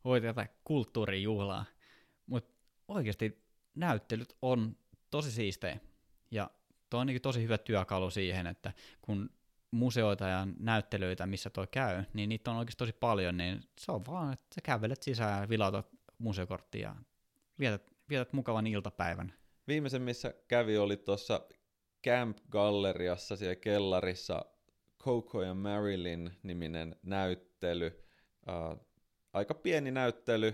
voi 0.04 0.22
tätä 0.22 0.48
kulttuurijuhlaa. 0.64 1.66
Mutta 2.26 2.54
oikeasti 2.88 3.44
näyttelyt 3.76 4.36
on 4.42 4.76
tosi 5.10 5.32
siistejä. 5.32 5.80
Ja 6.32 6.50
tuo 6.90 7.00
on 7.00 7.08
niin 7.08 7.22
tosi 7.22 7.44
hyvä 7.44 7.58
työkalu 7.58 8.10
siihen, 8.10 8.48
että 8.48 8.74
kun 9.02 9.30
museoita 9.72 10.28
ja 10.28 10.48
näyttelyitä, 10.60 11.26
missä 11.26 11.50
toi 11.50 11.68
käy, 11.72 12.04
niin 12.14 12.30
niitä 12.30 12.52
on 12.52 12.58
oikeasti 12.58 12.80
tosi 12.80 12.94
paljon, 12.94 13.38
niin 13.38 13.62
se 13.80 13.92
on 13.92 14.06
vaan, 14.06 14.34
että 14.34 14.56
sä 14.56 14.62
kävelet 14.64 15.04
sisään 15.04 15.42
ja 15.42 15.50
vilautat 15.50 15.88
museokorttia 16.18 16.88
ja 16.90 16.96
vietät, 17.60 17.92
vietät 18.10 18.34
mukavan 18.34 18.68
iltapäivän. 18.68 19.34
Viimeisen, 19.68 20.02
missä 20.02 20.34
kävi, 20.48 20.78
oli 20.78 20.98
tuossa 20.98 21.42
Camp 22.06 22.38
Galleriassa 22.52 23.36
siellä 23.36 23.56
kellarissa 23.56 24.46
Coco 25.00 25.44
ja 25.44 25.54
Marilyn 25.54 26.32
niminen 26.44 26.96
näyttely. 27.04 28.04
Uh, 28.48 28.88
aika 29.34 29.54
pieni 29.54 29.92
näyttely, 29.92 30.54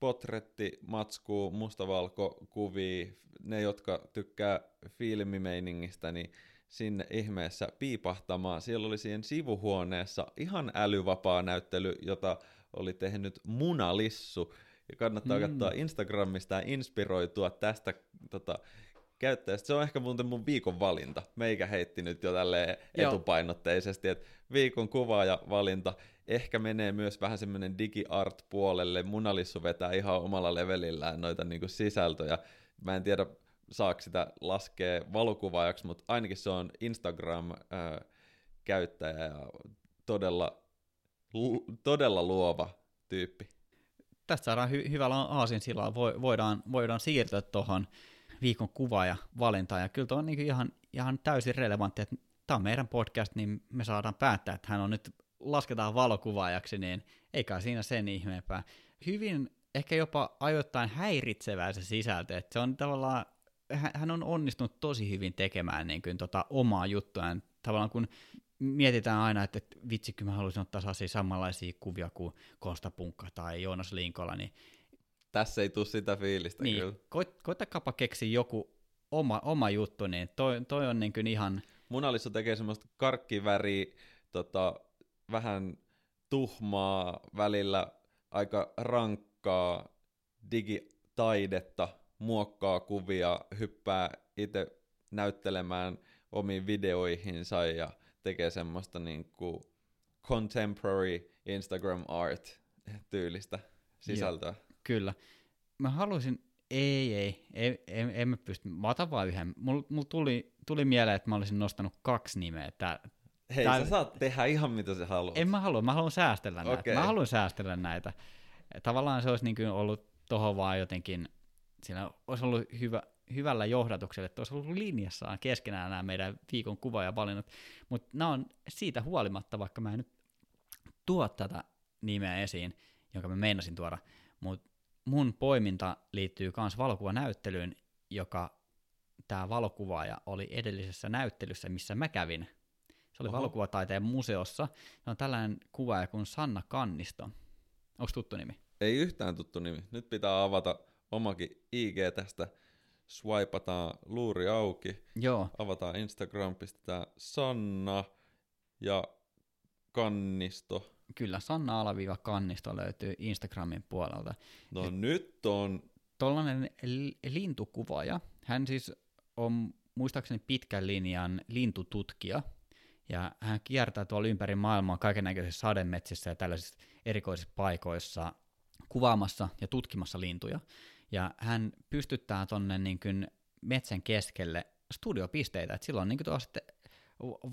potretti, 0.00 0.78
matskuu, 0.86 1.50
mustavalko, 1.50 2.46
kuvia, 2.50 3.06
ne 3.42 3.60
jotka 3.60 4.08
tykkää 4.12 4.60
filmimeiningistä, 4.88 6.12
niin 6.12 6.32
sinne 6.68 7.06
ihmeessä 7.10 7.68
piipahtamaan. 7.78 8.62
Siellä 8.62 8.86
oli 8.86 8.98
siihen 8.98 9.24
sivuhuoneessa 9.24 10.26
ihan 10.36 10.72
älyvapaa 10.74 11.42
näyttely, 11.42 11.94
jota 12.02 12.38
oli 12.72 12.92
tehnyt 12.92 13.40
Munalissu. 13.44 14.54
Ja 14.88 14.96
kannattaa 14.96 15.38
mm. 15.38 15.42
katsoa 15.42 15.70
Instagramista 15.74 16.54
ja 16.54 16.62
inspiroitua 16.66 17.50
tästä 17.50 17.94
tota, 18.30 18.58
käyttäjästä. 19.18 19.66
Se 19.66 19.74
on 19.74 19.82
ehkä 19.82 20.00
muuten 20.00 20.26
mun 20.26 20.46
viikon 20.46 20.80
valinta. 20.80 21.22
Meikä 21.36 21.66
heitti 21.66 22.02
nyt 22.02 22.22
jo 22.22 22.32
tälleen 22.32 22.76
etupainotteisesti, 22.94 24.08
että 24.08 24.26
viikon 24.52 24.88
kuva 24.88 25.24
ja 25.24 25.42
valinta 25.48 25.94
ehkä 26.28 26.58
menee 26.58 26.92
myös 26.92 27.20
vähän 27.20 27.38
semmoinen 27.38 27.78
digi-art-puolelle. 27.78 29.02
Munalissu 29.02 29.62
vetää 29.62 29.92
ihan 29.92 30.20
omalla 30.20 30.54
levelillään 30.54 31.20
noita 31.20 31.44
niin 31.44 31.68
sisältöjä. 31.68 32.38
Mä 32.82 32.96
en 32.96 33.04
tiedä, 33.04 33.26
saako 33.70 34.00
sitä 34.00 34.32
laskea 34.40 35.02
valokuvaajaksi, 35.12 35.86
mutta 35.86 36.04
ainakin 36.08 36.36
se 36.36 36.50
on 36.50 36.70
Instagram-käyttäjä 36.80 39.24
ja 39.24 39.50
todella, 40.06 40.62
lu- 41.34 41.64
todella 41.82 42.22
luova 42.22 42.70
tyyppi. 43.08 43.48
Tästä 44.26 44.44
saadaan 44.44 44.70
hy- 44.70 44.90
hyvällä 44.90 45.16
aasin 45.16 45.60
sillä 45.60 45.94
voidaan, 45.94 46.62
voidaan 46.72 47.00
siirtyä 47.00 47.42
tuohon 47.42 47.86
viikon 48.44 48.68
kuva 48.68 49.06
ja 49.06 49.16
valintaan. 49.38 49.82
Ja 49.82 49.88
kyllä 49.88 50.06
tuo 50.06 50.18
on 50.18 50.26
niin 50.26 50.40
ihan, 50.40 50.72
ihan 50.92 51.18
täysin 51.18 51.54
relevantti, 51.54 52.02
että 52.02 52.16
tämä 52.46 52.56
on 52.56 52.62
meidän 52.62 52.88
podcast, 52.88 53.34
niin 53.34 53.64
me 53.72 53.84
saadaan 53.84 54.14
päättää, 54.14 54.54
että 54.54 54.68
hän 54.72 54.80
on 54.80 54.90
nyt 54.90 55.14
lasketaan 55.40 55.94
valokuvaajaksi, 55.94 56.78
niin 56.78 57.04
eikä 57.32 57.60
siinä 57.60 57.82
sen 57.82 58.08
ihmeempää. 58.08 58.62
Hyvin 59.06 59.50
ehkä 59.74 59.96
jopa 59.96 60.36
ajoittain 60.40 60.88
häiritsevää 60.88 61.72
se 61.72 61.82
sisältö, 61.82 62.36
että 62.36 62.52
se 62.52 62.58
on 62.58 62.76
tavallaan, 62.76 63.26
hän 63.94 64.10
on 64.10 64.22
onnistunut 64.22 64.80
tosi 64.80 65.10
hyvin 65.10 65.34
tekemään 65.34 65.86
niin 65.86 66.02
kuin, 66.02 66.16
tota, 66.16 66.44
omaa 66.50 66.86
juttuaan. 66.86 67.42
Tavallaan 67.62 67.90
kun 67.90 68.08
mietitään 68.58 69.20
aina, 69.20 69.42
että, 69.42 69.58
että 69.58 69.76
vitsi, 69.88 70.12
kyllä 70.12 70.30
mä 70.30 70.36
haluaisin 70.36 70.62
ottaa 70.62 70.82
samanlaisia 71.06 71.72
kuvia 71.80 72.10
kuin 72.10 72.34
Kosta 72.58 72.90
Punkka 72.90 73.26
tai 73.34 73.62
Joonas 73.62 73.92
Linkola, 73.92 74.36
niin 74.36 74.52
tässä 75.34 75.62
ei 75.62 75.68
tule 75.68 75.84
sitä 75.84 76.16
fiilistä 76.16 76.64
niin, 76.64 76.78
kyllä. 76.78 76.94
Koit, 77.08 77.28
keksiä 77.96 78.28
joku 78.28 78.70
oma, 79.10 79.40
oma 79.44 79.70
juttu, 79.70 80.06
niin 80.06 80.28
toi, 80.36 80.60
toi 80.68 80.86
on 80.86 81.00
niin 81.00 81.12
kuin 81.12 81.26
ihan... 81.26 81.62
Munalissa 81.88 82.30
tekee 82.30 82.56
semmoista 82.56 82.88
karkkiväriä, 82.96 83.86
tota, 84.32 84.80
vähän 85.30 85.78
tuhmaa, 86.30 87.20
välillä 87.36 87.92
aika 88.30 88.72
rankkaa 88.76 89.88
digitaidetta, 90.50 91.88
muokkaa 92.18 92.80
kuvia, 92.80 93.40
hyppää 93.58 94.10
itse 94.36 94.66
näyttelemään 95.10 95.98
omiin 96.32 96.66
videoihinsa 96.66 97.66
ja 97.66 97.90
tekee 98.22 98.50
semmoista 98.50 98.98
niin 98.98 99.24
kuin 99.24 99.60
contemporary 100.26 101.30
Instagram 101.46 102.04
art 102.08 102.60
tyylistä 103.10 103.58
sisältöä. 104.00 104.54
Joo, 104.58 104.73
kyllä. 104.84 105.14
Mä 105.78 105.90
haluaisin, 105.90 106.44
ei, 106.70 107.14
ei, 107.14 107.46
ei, 107.52 107.84
ei 107.86 108.06
en 108.14 108.28
mä 108.28 108.36
pysty, 108.36 108.68
mä 108.68 108.88
otan 108.88 109.10
vaan 109.10 109.28
yhden. 109.28 109.54
Mulla 109.56 109.84
mul 109.88 110.02
tuli, 110.02 110.54
tuli 110.66 110.84
mieleen, 110.84 111.16
että 111.16 111.30
mä 111.30 111.36
olisin 111.36 111.58
nostanut 111.58 111.98
kaksi 112.02 112.38
nimeä. 112.38 112.70
Tää, 112.78 113.00
Hei, 113.56 113.64
Tää... 113.64 113.80
sä 113.80 113.88
saat 113.88 114.12
tehdä 114.18 114.44
ihan 114.44 114.70
mitä 114.70 114.94
sä 114.94 115.06
haluat. 115.06 115.38
En 115.38 115.48
mä 115.48 115.60
halua, 115.60 115.82
mä 115.82 115.92
haluan 115.92 116.10
säästellä 116.10 116.60
okay. 116.60 116.74
näitä. 116.74 116.94
Mä 116.94 117.06
haluan 117.06 117.26
säästellä 117.26 117.76
näitä. 117.76 118.12
Tavallaan 118.82 119.22
se 119.22 119.30
olisi 119.30 119.44
niin 119.44 119.56
kuin 119.56 119.68
ollut 119.68 120.06
tohon 120.28 120.56
vaan 120.56 120.78
jotenkin, 120.78 121.28
siinä 121.82 122.10
olisi 122.26 122.44
ollut 122.44 122.64
hyvä, 122.80 123.02
hyvällä 123.34 123.66
johdatuksella, 123.66 124.26
että 124.26 124.40
olisi 124.40 124.54
ollut 124.54 124.76
linjassaan 124.76 125.38
keskenään 125.38 125.90
nämä 125.90 126.02
meidän 126.02 126.38
viikon 126.52 126.76
kuva 126.76 127.04
ja 127.04 127.14
valinnat, 127.14 127.46
mutta 127.88 128.08
nämä 128.12 128.30
on 128.30 128.46
siitä 128.68 129.02
huolimatta, 129.02 129.58
vaikka 129.58 129.80
mä 129.80 129.90
en 129.90 129.98
nyt 129.98 130.08
tuo 131.06 131.28
tätä 131.28 131.64
nimeä 132.00 132.38
esiin, 132.38 132.78
jonka 133.14 133.28
mä 133.28 133.36
meinasin 133.36 133.74
tuoda, 133.74 133.98
mutta 134.40 134.70
mun 135.04 135.34
poiminta 135.34 135.96
liittyy 136.12 136.52
myös 136.56 136.78
valokuvanäyttelyyn, 136.78 137.76
joka 138.10 138.58
tämä 139.28 139.48
valokuvaaja 139.48 140.18
oli 140.26 140.48
edellisessä 140.50 141.08
näyttelyssä, 141.08 141.68
missä 141.68 141.94
mä 141.94 142.08
kävin 142.08 142.48
se 143.14 143.22
oli 143.22 143.28
Oho. 143.28 143.36
valokuvataiteen 143.36 144.02
museossa. 144.02 144.68
Se 145.04 145.10
on 145.10 145.16
tällainen 145.16 145.60
kuvaaja 145.72 146.06
kuin 146.06 146.26
Sanna 146.26 146.62
Kannisto. 146.68 147.24
Onko 147.98 148.10
tuttu 148.14 148.36
nimi? 148.36 148.52
Ei 148.80 148.96
yhtään 148.96 149.36
tuttu 149.36 149.60
nimi. 149.60 149.78
Nyt 149.90 150.10
pitää 150.10 150.42
avata 150.42 150.78
omakin 151.10 151.64
IG 151.72 151.96
tästä 152.14 152.48
swipataan 153.06 153.98
luuri 154.06 154.48
auki, 154.48 155.04
Joo, 155.16 155.50
avataan 155.58 155.96
Instagram, 155.96 156.54
pistetään 156.54 157.06
Sanna 157.16 158.04
ja 158.80 159.04
Kannisto. 159.94 160.90
kyllä 161.14 161.40
Sanna 161.40 161.80
Alaviiva 161.80 162.16
Kannisto 162.16 162.76
löytyy 162.76 163.14
Instagramin 163.18 163.84
puolelta. 163.88 164.34
No 164.70 164.90
nyt 164.90 165.46
on, 165.46 165.82
Tuollainen 166.18 166.70
li- 166.82 167.18
lintukuvaaja, 167.26 168.20
hän 168.44 168.66
siis 168.66 168.92
on 169.36 169.74
muistaakseni 169.94 170.42
pitkän 170.46 170.86
linjan 170.86 171.40
lintututkija, 171.48 172.42
ja 173.08 173.32
hän 173.40 173.60
kiertää 173.64 174.04
tuolla 174.04 174.28
ympäri 174.28 174.54
maailmaa 174.54 174.98
kaikennäköisissä 174.98 175.60
sademetsissä 175.60 176.30
ja 176.30 176.34
tällaisissa 176.34 176.78
erikoisissa 177.06 177.52
paikoissa 177.56 178.32
kuvaamassa 178.88 179.48
ja 179.60 179.68
tutkimassa 179.68 180.20
lintuja. 180.20 180.60
Ja 181.12 181.34
hän 181.38 181.72
pystyttää 181.90 182.46
tuonne 182.46 182.78
niin 182.78 183.00
metsän 183.60 184.02
keskelle 184.02 184.66
studiopisteitä, 184.94 185.74
että 185.74 185.86
silloin 185.86 186.08
niin 186.08 186.18
kuin 186.24 186.40
sitten 186.40 186.62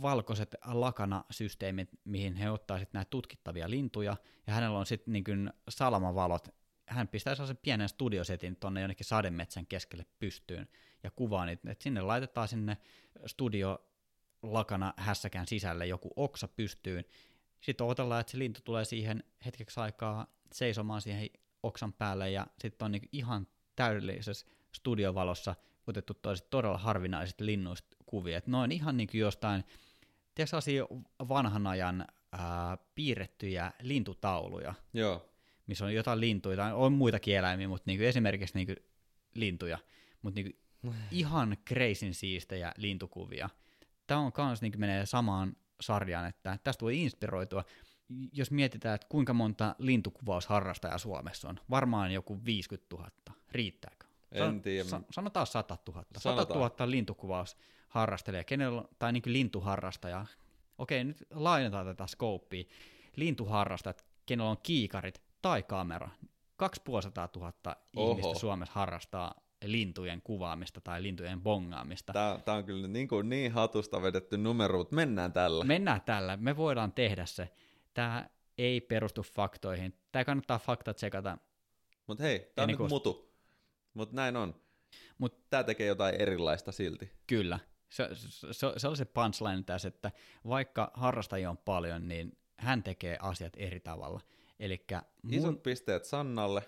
valkoiset 0.02 0.56
lakanasysteemit, 0.66 1.90
mihin 2.04 2.36
he 2.36 2.50
ottaa 2.50 2.80
sitten 2.80 3.00
näitä 3.00 3.10
tutkittavia 3.10 3.70
lintuja, 3.70 4.18
ja 4.48 4.54
hänellä 4.54 4.80
on 4.80 4.86
sitten 4.86 5.12
niin 5.14 5.54
salamavalot. 5.70 6.48
Hän 6.88 7.08
pistää 7.08 7.36
sellaisen 7.36 7.58
pienen 7.58 7.90
studiosetin 7.90 8.56
tuonne 8.56 8.82
jonnekin 8.82 9.06
sademetsän 9.06 9.66
keskelle 9.66 10.06
pystyyn 10.20 10.68
ja 11.04 11.12
kuvaa 11.12 11.46
niitä, 11.46 11.72
että 11.72 11.84
sinne 11.84 12.02
laitetaan 12.02 12.48
sinne 12.48 12.78
studio 13.26 13.88
lakana 14.44 14.94
hässäkään 14.98 15.48
sisälle 15.48 15.88
joku 15.88 16.10
oksa 16.16 16.48
pystyyn. 16.48 17.06
Sitten 17.62 17.88
odotellaan, 17.88 18.22
että 18.22 18.32
se 18.32 18.40
lintu 18.40 18.62
tulee 18.64 18.86
siihen 18.86 19.24
hetkeksi 19.46 19.80
aikaa 19.80 20.28
seisomaan 20.54 21.02
siihen 21.02 21.30
oksan 21.64 21.94
päälle 21.94 22.32
ja 22.32 22.48
sitten 22.60 22.86
on 22.86 22.92
niin 22.92 23.10
ihan 23.12 23.48
täydellisessä 23.76 24.46
studiovalossa 24.76 25.56
otettu 25.88 26.14
todella 26.50 26.78
harvinaiset 26.78 27.42
linnuista 27.42 27.91
kuvia. 28.12 28.38
Et 28.38 28.48
ne 28.48 28.58
on 28.58 28.72
ihan 28.72 28.98
niin 28.98 29.08
kuin 29.08 29.22
jostain, 29.22 29.64
tiedätkö 30.36 30.58
vanhan 31.30 31.68
ajan 31.68 32.06
ää, 32.32 32.78
piirrettyjä 32.96 33.72
lintutauluja, 33.82 34.74
joo, 34.94 35.30
missä 35.68 35.86
on 35.86 35.94
jotain 35.94 36.20
lintuja, 36.20 36.58
tai 36.58 36.74
on 36.74 36.94
muitakin 36.94 37.38
eläimiä, 37.38 37.68
mutta 37.68 37.84
niin 37.86 38.00
kuin 38.00 38.08
esimerkiksi 38.08 38.56
niin 38.56 38.68
kuin 38.68 38.78
lintuja, 39.36 39.78
mutta 40.22 40.42
niin 40.42 40.56
kuin 40.82 40.96
ihan 41.12 41.58
kreisin 41.66 42.14
siistejä 42.14 42.72
lintukuvia. 42.78 43.50
Tämä 44.08 44.20
on 44.20 44.32
kans 44.32 44.62
niin 44.62 44.74
menee 44.78 45.06
samaan 45.06 45.56
sarjaan, 45.82 46.26
että 46.26 46.58
tästä 46.64 46.82
voi 46.82 47.04
inspiroitua, 47.04 47.64
jos 48.34 48.52
mietitään, 48.52 48.96
että 48.96 49.08
kuinka 49.10 49.34
monta 49.34 49.76
lintukuvausharrastajaa 49.78 50.98
Suomessa 50.98 51.50
on. 51.50 51.60
Varmaan 51.70 52.12
joku 52.14 52.46
50 52.46 52.96
000. 52.96 53.10
Riittääkö? 53.52 54.01
En 54.32 54.62
tiedä. 54.62 54.90
Sa- 54.90 55.02
sanotaan 55.12 55.48
100 55.48 55.78
000. 55.88 56.04
100 56.04 56.20
Sanotaan. 56.20 56.60
000 56.60 56.92
lintukuvausharrastelijaa. 56.92 58.44
Kenellä 58.44 58.82
on, 58.82 58.88
tai 59.00 59.14
niin 59.14 59.24
lintuharrastajaa. 59.26 60.26
Okei, 60.78 61.04
nyt 61.04 61.18
laajennetaan 61.34 61.86
tätä 61.86 62.08
skouppia. 62.08 62.64
Lintuharrastajat, 63.16 64.06
kenellä 64.26 64.50
on 64.52 64.58
kiikarit 64.64 65.22
tai 65.42 65.64
kamera. 65.64 66.10
250 66.58 67.30
000 67.40 67.54
Oho. 67.96 68.12
ihmistä 68.12 68.40
Suomessa 68.40 68.74
harrastaa 68.76 69.36
lintujen 69.66 70.22
kuvaamista 70.22 70.82
tai 70.82 71.04
lintujen 71.04 71.42
bongaamista. 71.42 72.14
Tää, 72.14 72.38
tää 72.46 72.56
on 72.56 72.64
kyllä 72.66 72.88
niin, 72.88 73.08
kuin 73.08 73.30
niin 73.30 73.52
hatusta 73.52 74.02
vedetty 74.02 74.38
numero, 74.38 74.78
mutta 74.78 74.96
mennään 74.96 75.34
tällä. 75.34 75.64
Mennään 75.64 76.02
tällä, 76.02 76.38
me 76.38 76.58
voidaan 76.58 76.92
tehdä 76.92 77.26
se. 77.26 77.50
Tämä 77.94 78.30
ei 78.58 78.82
perustu 78.82 79.22
faktoihin. 79.24 79.94
Tämä 80.12 80.26
kannattaa 80.26 80.60
fakta 80.60 80.94
tsekata. 80.94 81.38
Mutta 82.08 82.24
hei, 82.24 82.52
tää 82.56 82.64
on 82.64 82.68
nyt 82.70 82.78
kuin- 82.78 82.90
mutu. 82.90 83.31
Mutta 83.94 84.16
näin 84.16 84.38
on. 84.38 84.56
Mut- 85.18 85.46
tää 85.50 85.64
tekee 85.64 85.88
jotain 85.88 86.16
erilaista 86.22 86.72
silti. 86.72 87.12
Kyllä. 87.28 87.60
Se, 87.90 88.10
se, 88.52 88.74
se 88.78 88.88
on 88.88 88.98
se 88.98 89.06
punchline 89.06 89.64
tässä, 89.64 89.88
että 89.88 90.12
vaikka 90.48 90.92
harrastajia 90.94 91.50
on 91.50 91.58
paljon, 91.58 92.08
niin 92.08 92.38
hän 92.58 92.84
tekee 92.84 93.18
asiat 93.22 93.54
eri 93.58 93.80
tavalla. 93.80 94.22
Eli 94.60 94.86
Isot 95.32 95.64
pisteet 95.64 96.06
Sannalle. 96.06 96.64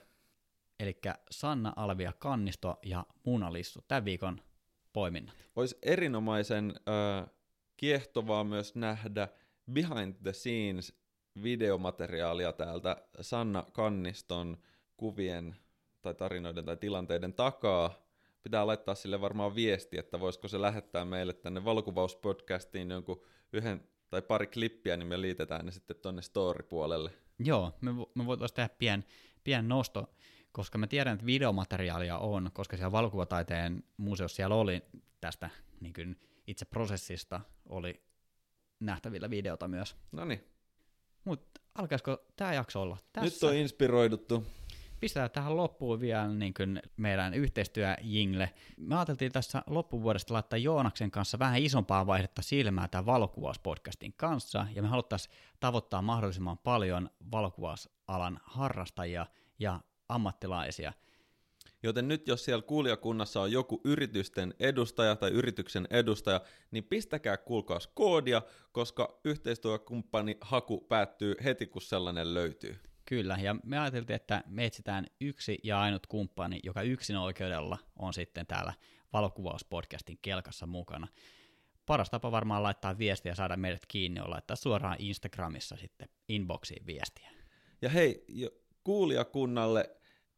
elikkä 0.79 1.15
Sanna 1.31 1.73
Alvia 1.75 2.13
Kannisto 2.19 2.79
ja 2.85 3.05
Muna 3.25 3.53
Lissu. 3.53 3.79
Tämän 3.87 4.05
viikon 4.05 4.41
poiminnat. 4.93 5.35
Olisi 5.55 5.77
erinomaisen 5.81 6.73
äh, 6.89 7.29
kiehtovaa 7.77 8.43
myös 8.43 8.75
nähdä 8.75 9.27
behind 9.71 10.15
the 10.23 10.33
scenes 10.33 10.93
videomateriaalia 11.43 12.53
täältä 12.53 12.97
Sanna 13.21 13.63
Kanniston 13.73 14.57
kuvien 14.97 15.55
tai 16.03 16.13
tarinoiden 16.13 16.65
tai 16.65 16.77
tilanteiden 16.77 17.33
takaa. 17.33 18.03
Pitää 18.41 18.67
laittaa 18.67 18.95
sille 18.95 19.21
varmaan 19.21 19.55
viesti, 19.55 19.97
että 19.97 20.19
voisiko 20.19 20.47
se 20.47 20.61
lähettää 20.61 21.05
meille 21.05 21.33
tänne 21.33 21.65
valokuvauspodcastiin 21.65 22.91
jonkun 22.91 23.21
yhden 23.53 23.87
tai 24.09 24.21
pari 24.21 24.47
klippiä, 24.47 24.97
niin 24.97 25.07
me 25.07 25.21
liitetään 25.21 25.65
ne 25.65 25.71
sitten 25.71 25.95
tonne 26.01 26.21
story-puolelle. 26.21 27.11
Joo, 27.39 27.73
me, 27.81 27.91
vo- 27.91 28.11
me 28.15 28.25
voitaisiin 28.25 28.55
tehdä 28.55 28.69
pien, 28.77 29.05
pien 29.43 29.67
nosto, 29.67 30.13
koska 30.51 30.77
mä 30.77 30.87
tiedän, 30.87 31.13
että 31.13 31.25
videomateriaalia 31.25 32.17
on, 32.17 32.49
koska 32.53 32.77
siellä 32.77 32.91
valokuvataiteen 32.91 33.83
museossa 33.97 34.35
siellä 34.35 34.55
oli 34.55 34.81
tästä 35.21 35.49
niin 35.81 35.93
kuin 35.93 36.19
itse 36.47 36.65
prosessista 36.65 37.41
oli 37.69 38.01
nähtävillä 38.79 39.29
videota 39.29 39.67
myös. 39.67 39.95
No 40.11 40.25
niin, 40.25 40.43
Mutta 41.23 41.61
alkaisiko 41.75 42.17
tämä 42.35 42.53
jakso 42.53 42.81
olla 42.81 42.97
tässä? 43.13 43.45
nyt 43.45 43.53
on 43.53 43.55
inspiroiduttu. 43.55 44.43
Pistetään 45.03 45.31
tähän 45.31 45.57
loppuun 45.57 45.99
vielä 45.99 46.27
niin 46.27 46.53
kuin 46.53 46.81
meidän 46.97 47.33
yhteistyöjingle. 47.33 48.53
Me 48.77 48.95
ajateltiin 48.95 49.31
tässä 49.31 49.63
loppuvuodesta 49.67 50.33
laittaa 50.33 50.57
Joonaksen 50.57 51.11
kanssa 51.11 51.39
vähän 51.39 51.61
isompaa 51.61 52.07
vaihdetta 52.07 52.41
silmää 52.41 52.87
tämän 52.87 53.05
valokuvauspodcastin 53.05 54.13
kanssa, 54.17 54.67
ja 54.75 54.81
me 54.81 54.87
haluttaisiin 54.87 55.35
tavoittaa 55.59 56.01
mahdollisimman 56.01 56.57
paljon 56.57 57.09
valokuvausalan 57.31 58.39
harrastajia 58.43 59.25
ja 59.59 59.79
ammattilaisia. 60.09 60.93
Joten 61.83 62.07
nyt 62.07 62.27
jos 62.27 62.45
siellä 62.45 62.61
kuulijakunnassa 62.61 63.41
on 63.41 63.51
joku 63.51 63.81
yritysten 63.83 64.53
edustaja 64.59 65.15
tai 65.15 65.31
yrityksen 65.31 65.87
edustaja, 65.89 66.41
niin 66.71 66.83
pistäkää 66.83 67.37
kuulkaas 67.37 67.87
koodia, 67.87 68.41
koska 68.71 69.19
yhteistyökumppani 69.23 70.37
haku 70.41 70.81
päättyy 70.81 71.35
heti 71.43 71.67
kun 71.67 71.81
sellainen 71.81 72.33
löytyy. 72.33 72.92
Kyllä, 73.05 73.37
ja 73.41 73.55
me 73.63 73.79
ajateltiin, 73.79 74.15
että 74.15 74.43
me 74.47 74.65
etsitään 74.65 75.07
yksi 75.21 75.59
ja 75.63 75.81
ainut 75.81 76.07
kumppani, 76.07 76.59
joka 76.63 76.81
yksin 76.81 77.17
oikeudella 77.17 77.77
on 77.99 78.13
sitten 78.13 78.47
täällä 78.47 78.73
valokuvauspodcastin 79.13 80.19
kelkassa 80.21 80.65
mukana. 80.65 81.07
Paras 81.85 82.09
tapa 82.09 82.31
varmaan 82.31 82.63
laittaa 82.63 82.97
viestiä 82.97 83.31
ja 83.31 83.35
saada 83.35 83.57
meidät 83.57 83.85
kiinni 83.87 84.21
on 84.21 84.29
laittaa 84.29 84.55
suoraan 84.55 84.95
Instagramissa 84.99 85.75
sitten 85.77 86.09
inboxiin 86.27 86.85
viestiä. 86.85 87.31
Ja 87.81 87.89
hei, 87.89 88.25
kuulijakunnalle 88.83 89.89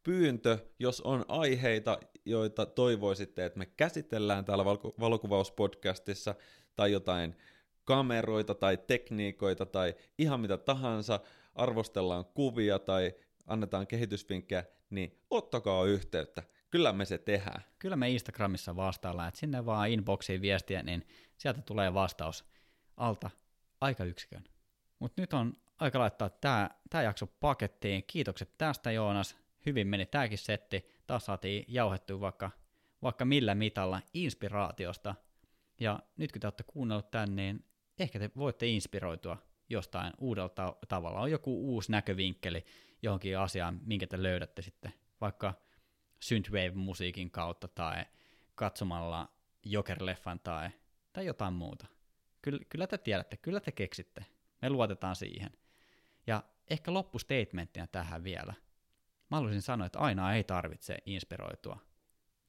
pyyntö, 0.02 0.58
jos 0.78 1.00
on 1.00 1.24
aiheita, 1.28 1.98
joita 2.24 2.66
toivoisitte, 2.66 3.44
että 3.44 3.58
me 3.58 3.66
käsitellään 3.66 4.44
täällä 4.44 4.64
valokuvauspodcastissa, 5.00 6.34
tai 6.76 6.92
jotain 6.92 7.36
kameroita 7.84 8.54
tai 8.54 8.76
tekniikoita 8.86 9.66
tai 9.66 9.94
ihan 10.18 10.40
mitä 10.40 10.56
tahansa, 10.56 11.20
arvostellaan 11.56 12.24
kuvia 12.24 12.78
tai 12.78 13.14
annetaan 13.46 13.86
kehitysvinkkejä, 13.86 14.64
niin 14.90 15.20
ottakaa 15.30 15.84
yhteyttä. 15.84 16.42
Kyllä 16.70 16.92
me 16.92 17.04
se 17.04 17.18
tehdään. 17.18 17.64
Kyllä 17.78 17.96
me 17.96 18.10
Instagramissa 18.10 18.76
vastaillaan, 18.76 19.28
että 19.28 19.40
sinne 19.40 19.66
vaan 19.66 19.90
inboxiin 19.90 20.42
viestiä, 20.42 20.82
niin 20.82 21.06
sieltä 21.38 21.62
tulee 21.62 21.94
vastaus 21.94 22.44
alta 22.96 23.30
aikayksikön. 23.80 24.44
Mutta 24.98 25.22
nyt 25.22 25.32
on 25.32 25.52
aika 25.78 25.98
laittaa 25.98 26.28
tämä 26.28 26.70
tää 26.90 27.02
jakso 27.02 27.26
pakettiin. 27.26 28.04
Kiitokset 28.06 28.58
tästä 28.58 28.90
Joonas. 28.90 29.36
Hyvin 29.66 29.88
meni 29.88 30.06
tämäkin 30.06 30.38
setti. 30.38 30.86
Taas 31.06 31.24
saatiin 31.24 31.64
jauhettua 31.68 32.20
vaikka, 32.20 32.50
vaikka 33.02 33.24
millä 33.24 33.54
mitalla 33.54 34.00
inspiraatiosta. 34.14 35.14
Ja 35.80 36.00
nyt 36.16 36.32
kun 36.32 36.40
te 36.40 36.46
olette 36.46 36.62
kuunnellut 36.62 37.10
tän, 37.10 37.36
niin 37.36 37.64
ehkä 37.98 38.18
te 38.18 38.30
voitte 38.36 38.66
inspiroitua 38.66 39.45
jostain 39.68 40.12
uudella 40.18 40.48
ta- 40.48 40.76
tavalla. 40.88 41.20
On 41.20 41.30
joku 41.30 41.74
uusi 41.74 41.92
näkövinkkeli 41.92 42.64
johonkin 43.02 43.38
asiaan, 43.38 43.80
minkä 43.84 44.06
te 44.06 44.22
löydätte 44.22 44.62
sitten 44.62 44.92
vaikka 45.20 45.54
synthwave-musiikin 46.20 47.30
kautta 47.30 47.68
tai 47.68 48.04
katsomalla 48.54 49.28
Joker-leffan 49.66 50.40
tai, 50.42 50.70
tai 51.12 51.26
jotain 51.26 51.54
muuta. 51.54 51.86
Kyllä, 52.42 52.60
kyllä 52.68 52.86
te 52.86 52.98
tiedätte, 52.98 53.36
kyllä 53.36 53.60
te 53.60 53.72
keksitte. 53.72 54.24
Me 54.62 54.70
luotetaan 54.70 55.16
siihen. 55.16 55.50
Ja 56.26 56.42
ehkä 56.70 56.92
loppustatementtina 56.92 57.86
tähän 57.86 58.24
vielä. 58.24 58.54
Mä 59.30 59.36
haluaisin 59.36 59.62
sanoa, 59.62 59.86
että 59.86 59.98
aina 59.98 60.34
ei 60.34 60.44
tarvitse 60.44 60.96
inspiroitua. 61.06 61.78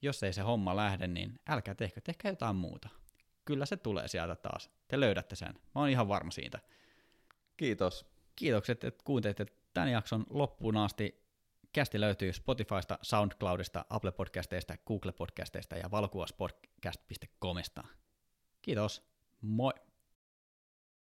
Jos 0.02 0.22
ei 0.22 0.32
se 0.32 0.42
homma 0.42 0.76
lähde, 0.76 1.06
niin 1.06 1.40
älkää 1.48 1.74
tehkö, 1.74 2.00
tehkää 2.00 2.30
jotain 2.30 2.56
muuta. 2.56 2.88
Kyllä 3.44 3.66
se 3.66 3.76
tulee 3.76 4.08
sieltä 4.08 4.36
taas. 4.36 4.70
Te 4.88 5.00
löydätte 5.00 5.36
sen. 5.36 5.54
Mä 5.54 5.80
oon 5.80 5.88
ihan 5.88 6.08
varma 6.08 6.30
siitä. 6.30 6.58
Kiitos. 7.58 8.06
Kiitokset, 8.36 8.84
että 8.84 9.04
kuuntelitte 9.04 9.46
tämän 9.74 9.92
jakson 9.92 10.26
loppuun 10.30 10.76
asti. 10.76 11.22
Kästi 11.72 12.00
löytyy 12.00 12.32
Spotifysta, 12.32 12.98
SoundCloudista, 13.02 13.84
Apple 13.90 14.12
Podcasteista, 14.12 14.76
Google 14.86 15.12
Podcasteista 15.12 15.76
ja 15.76 15.90
valokuvauspodcast.comista. 15.90 17.84
Kiitos. 18.62 19.02
Moi! 19.40 19.72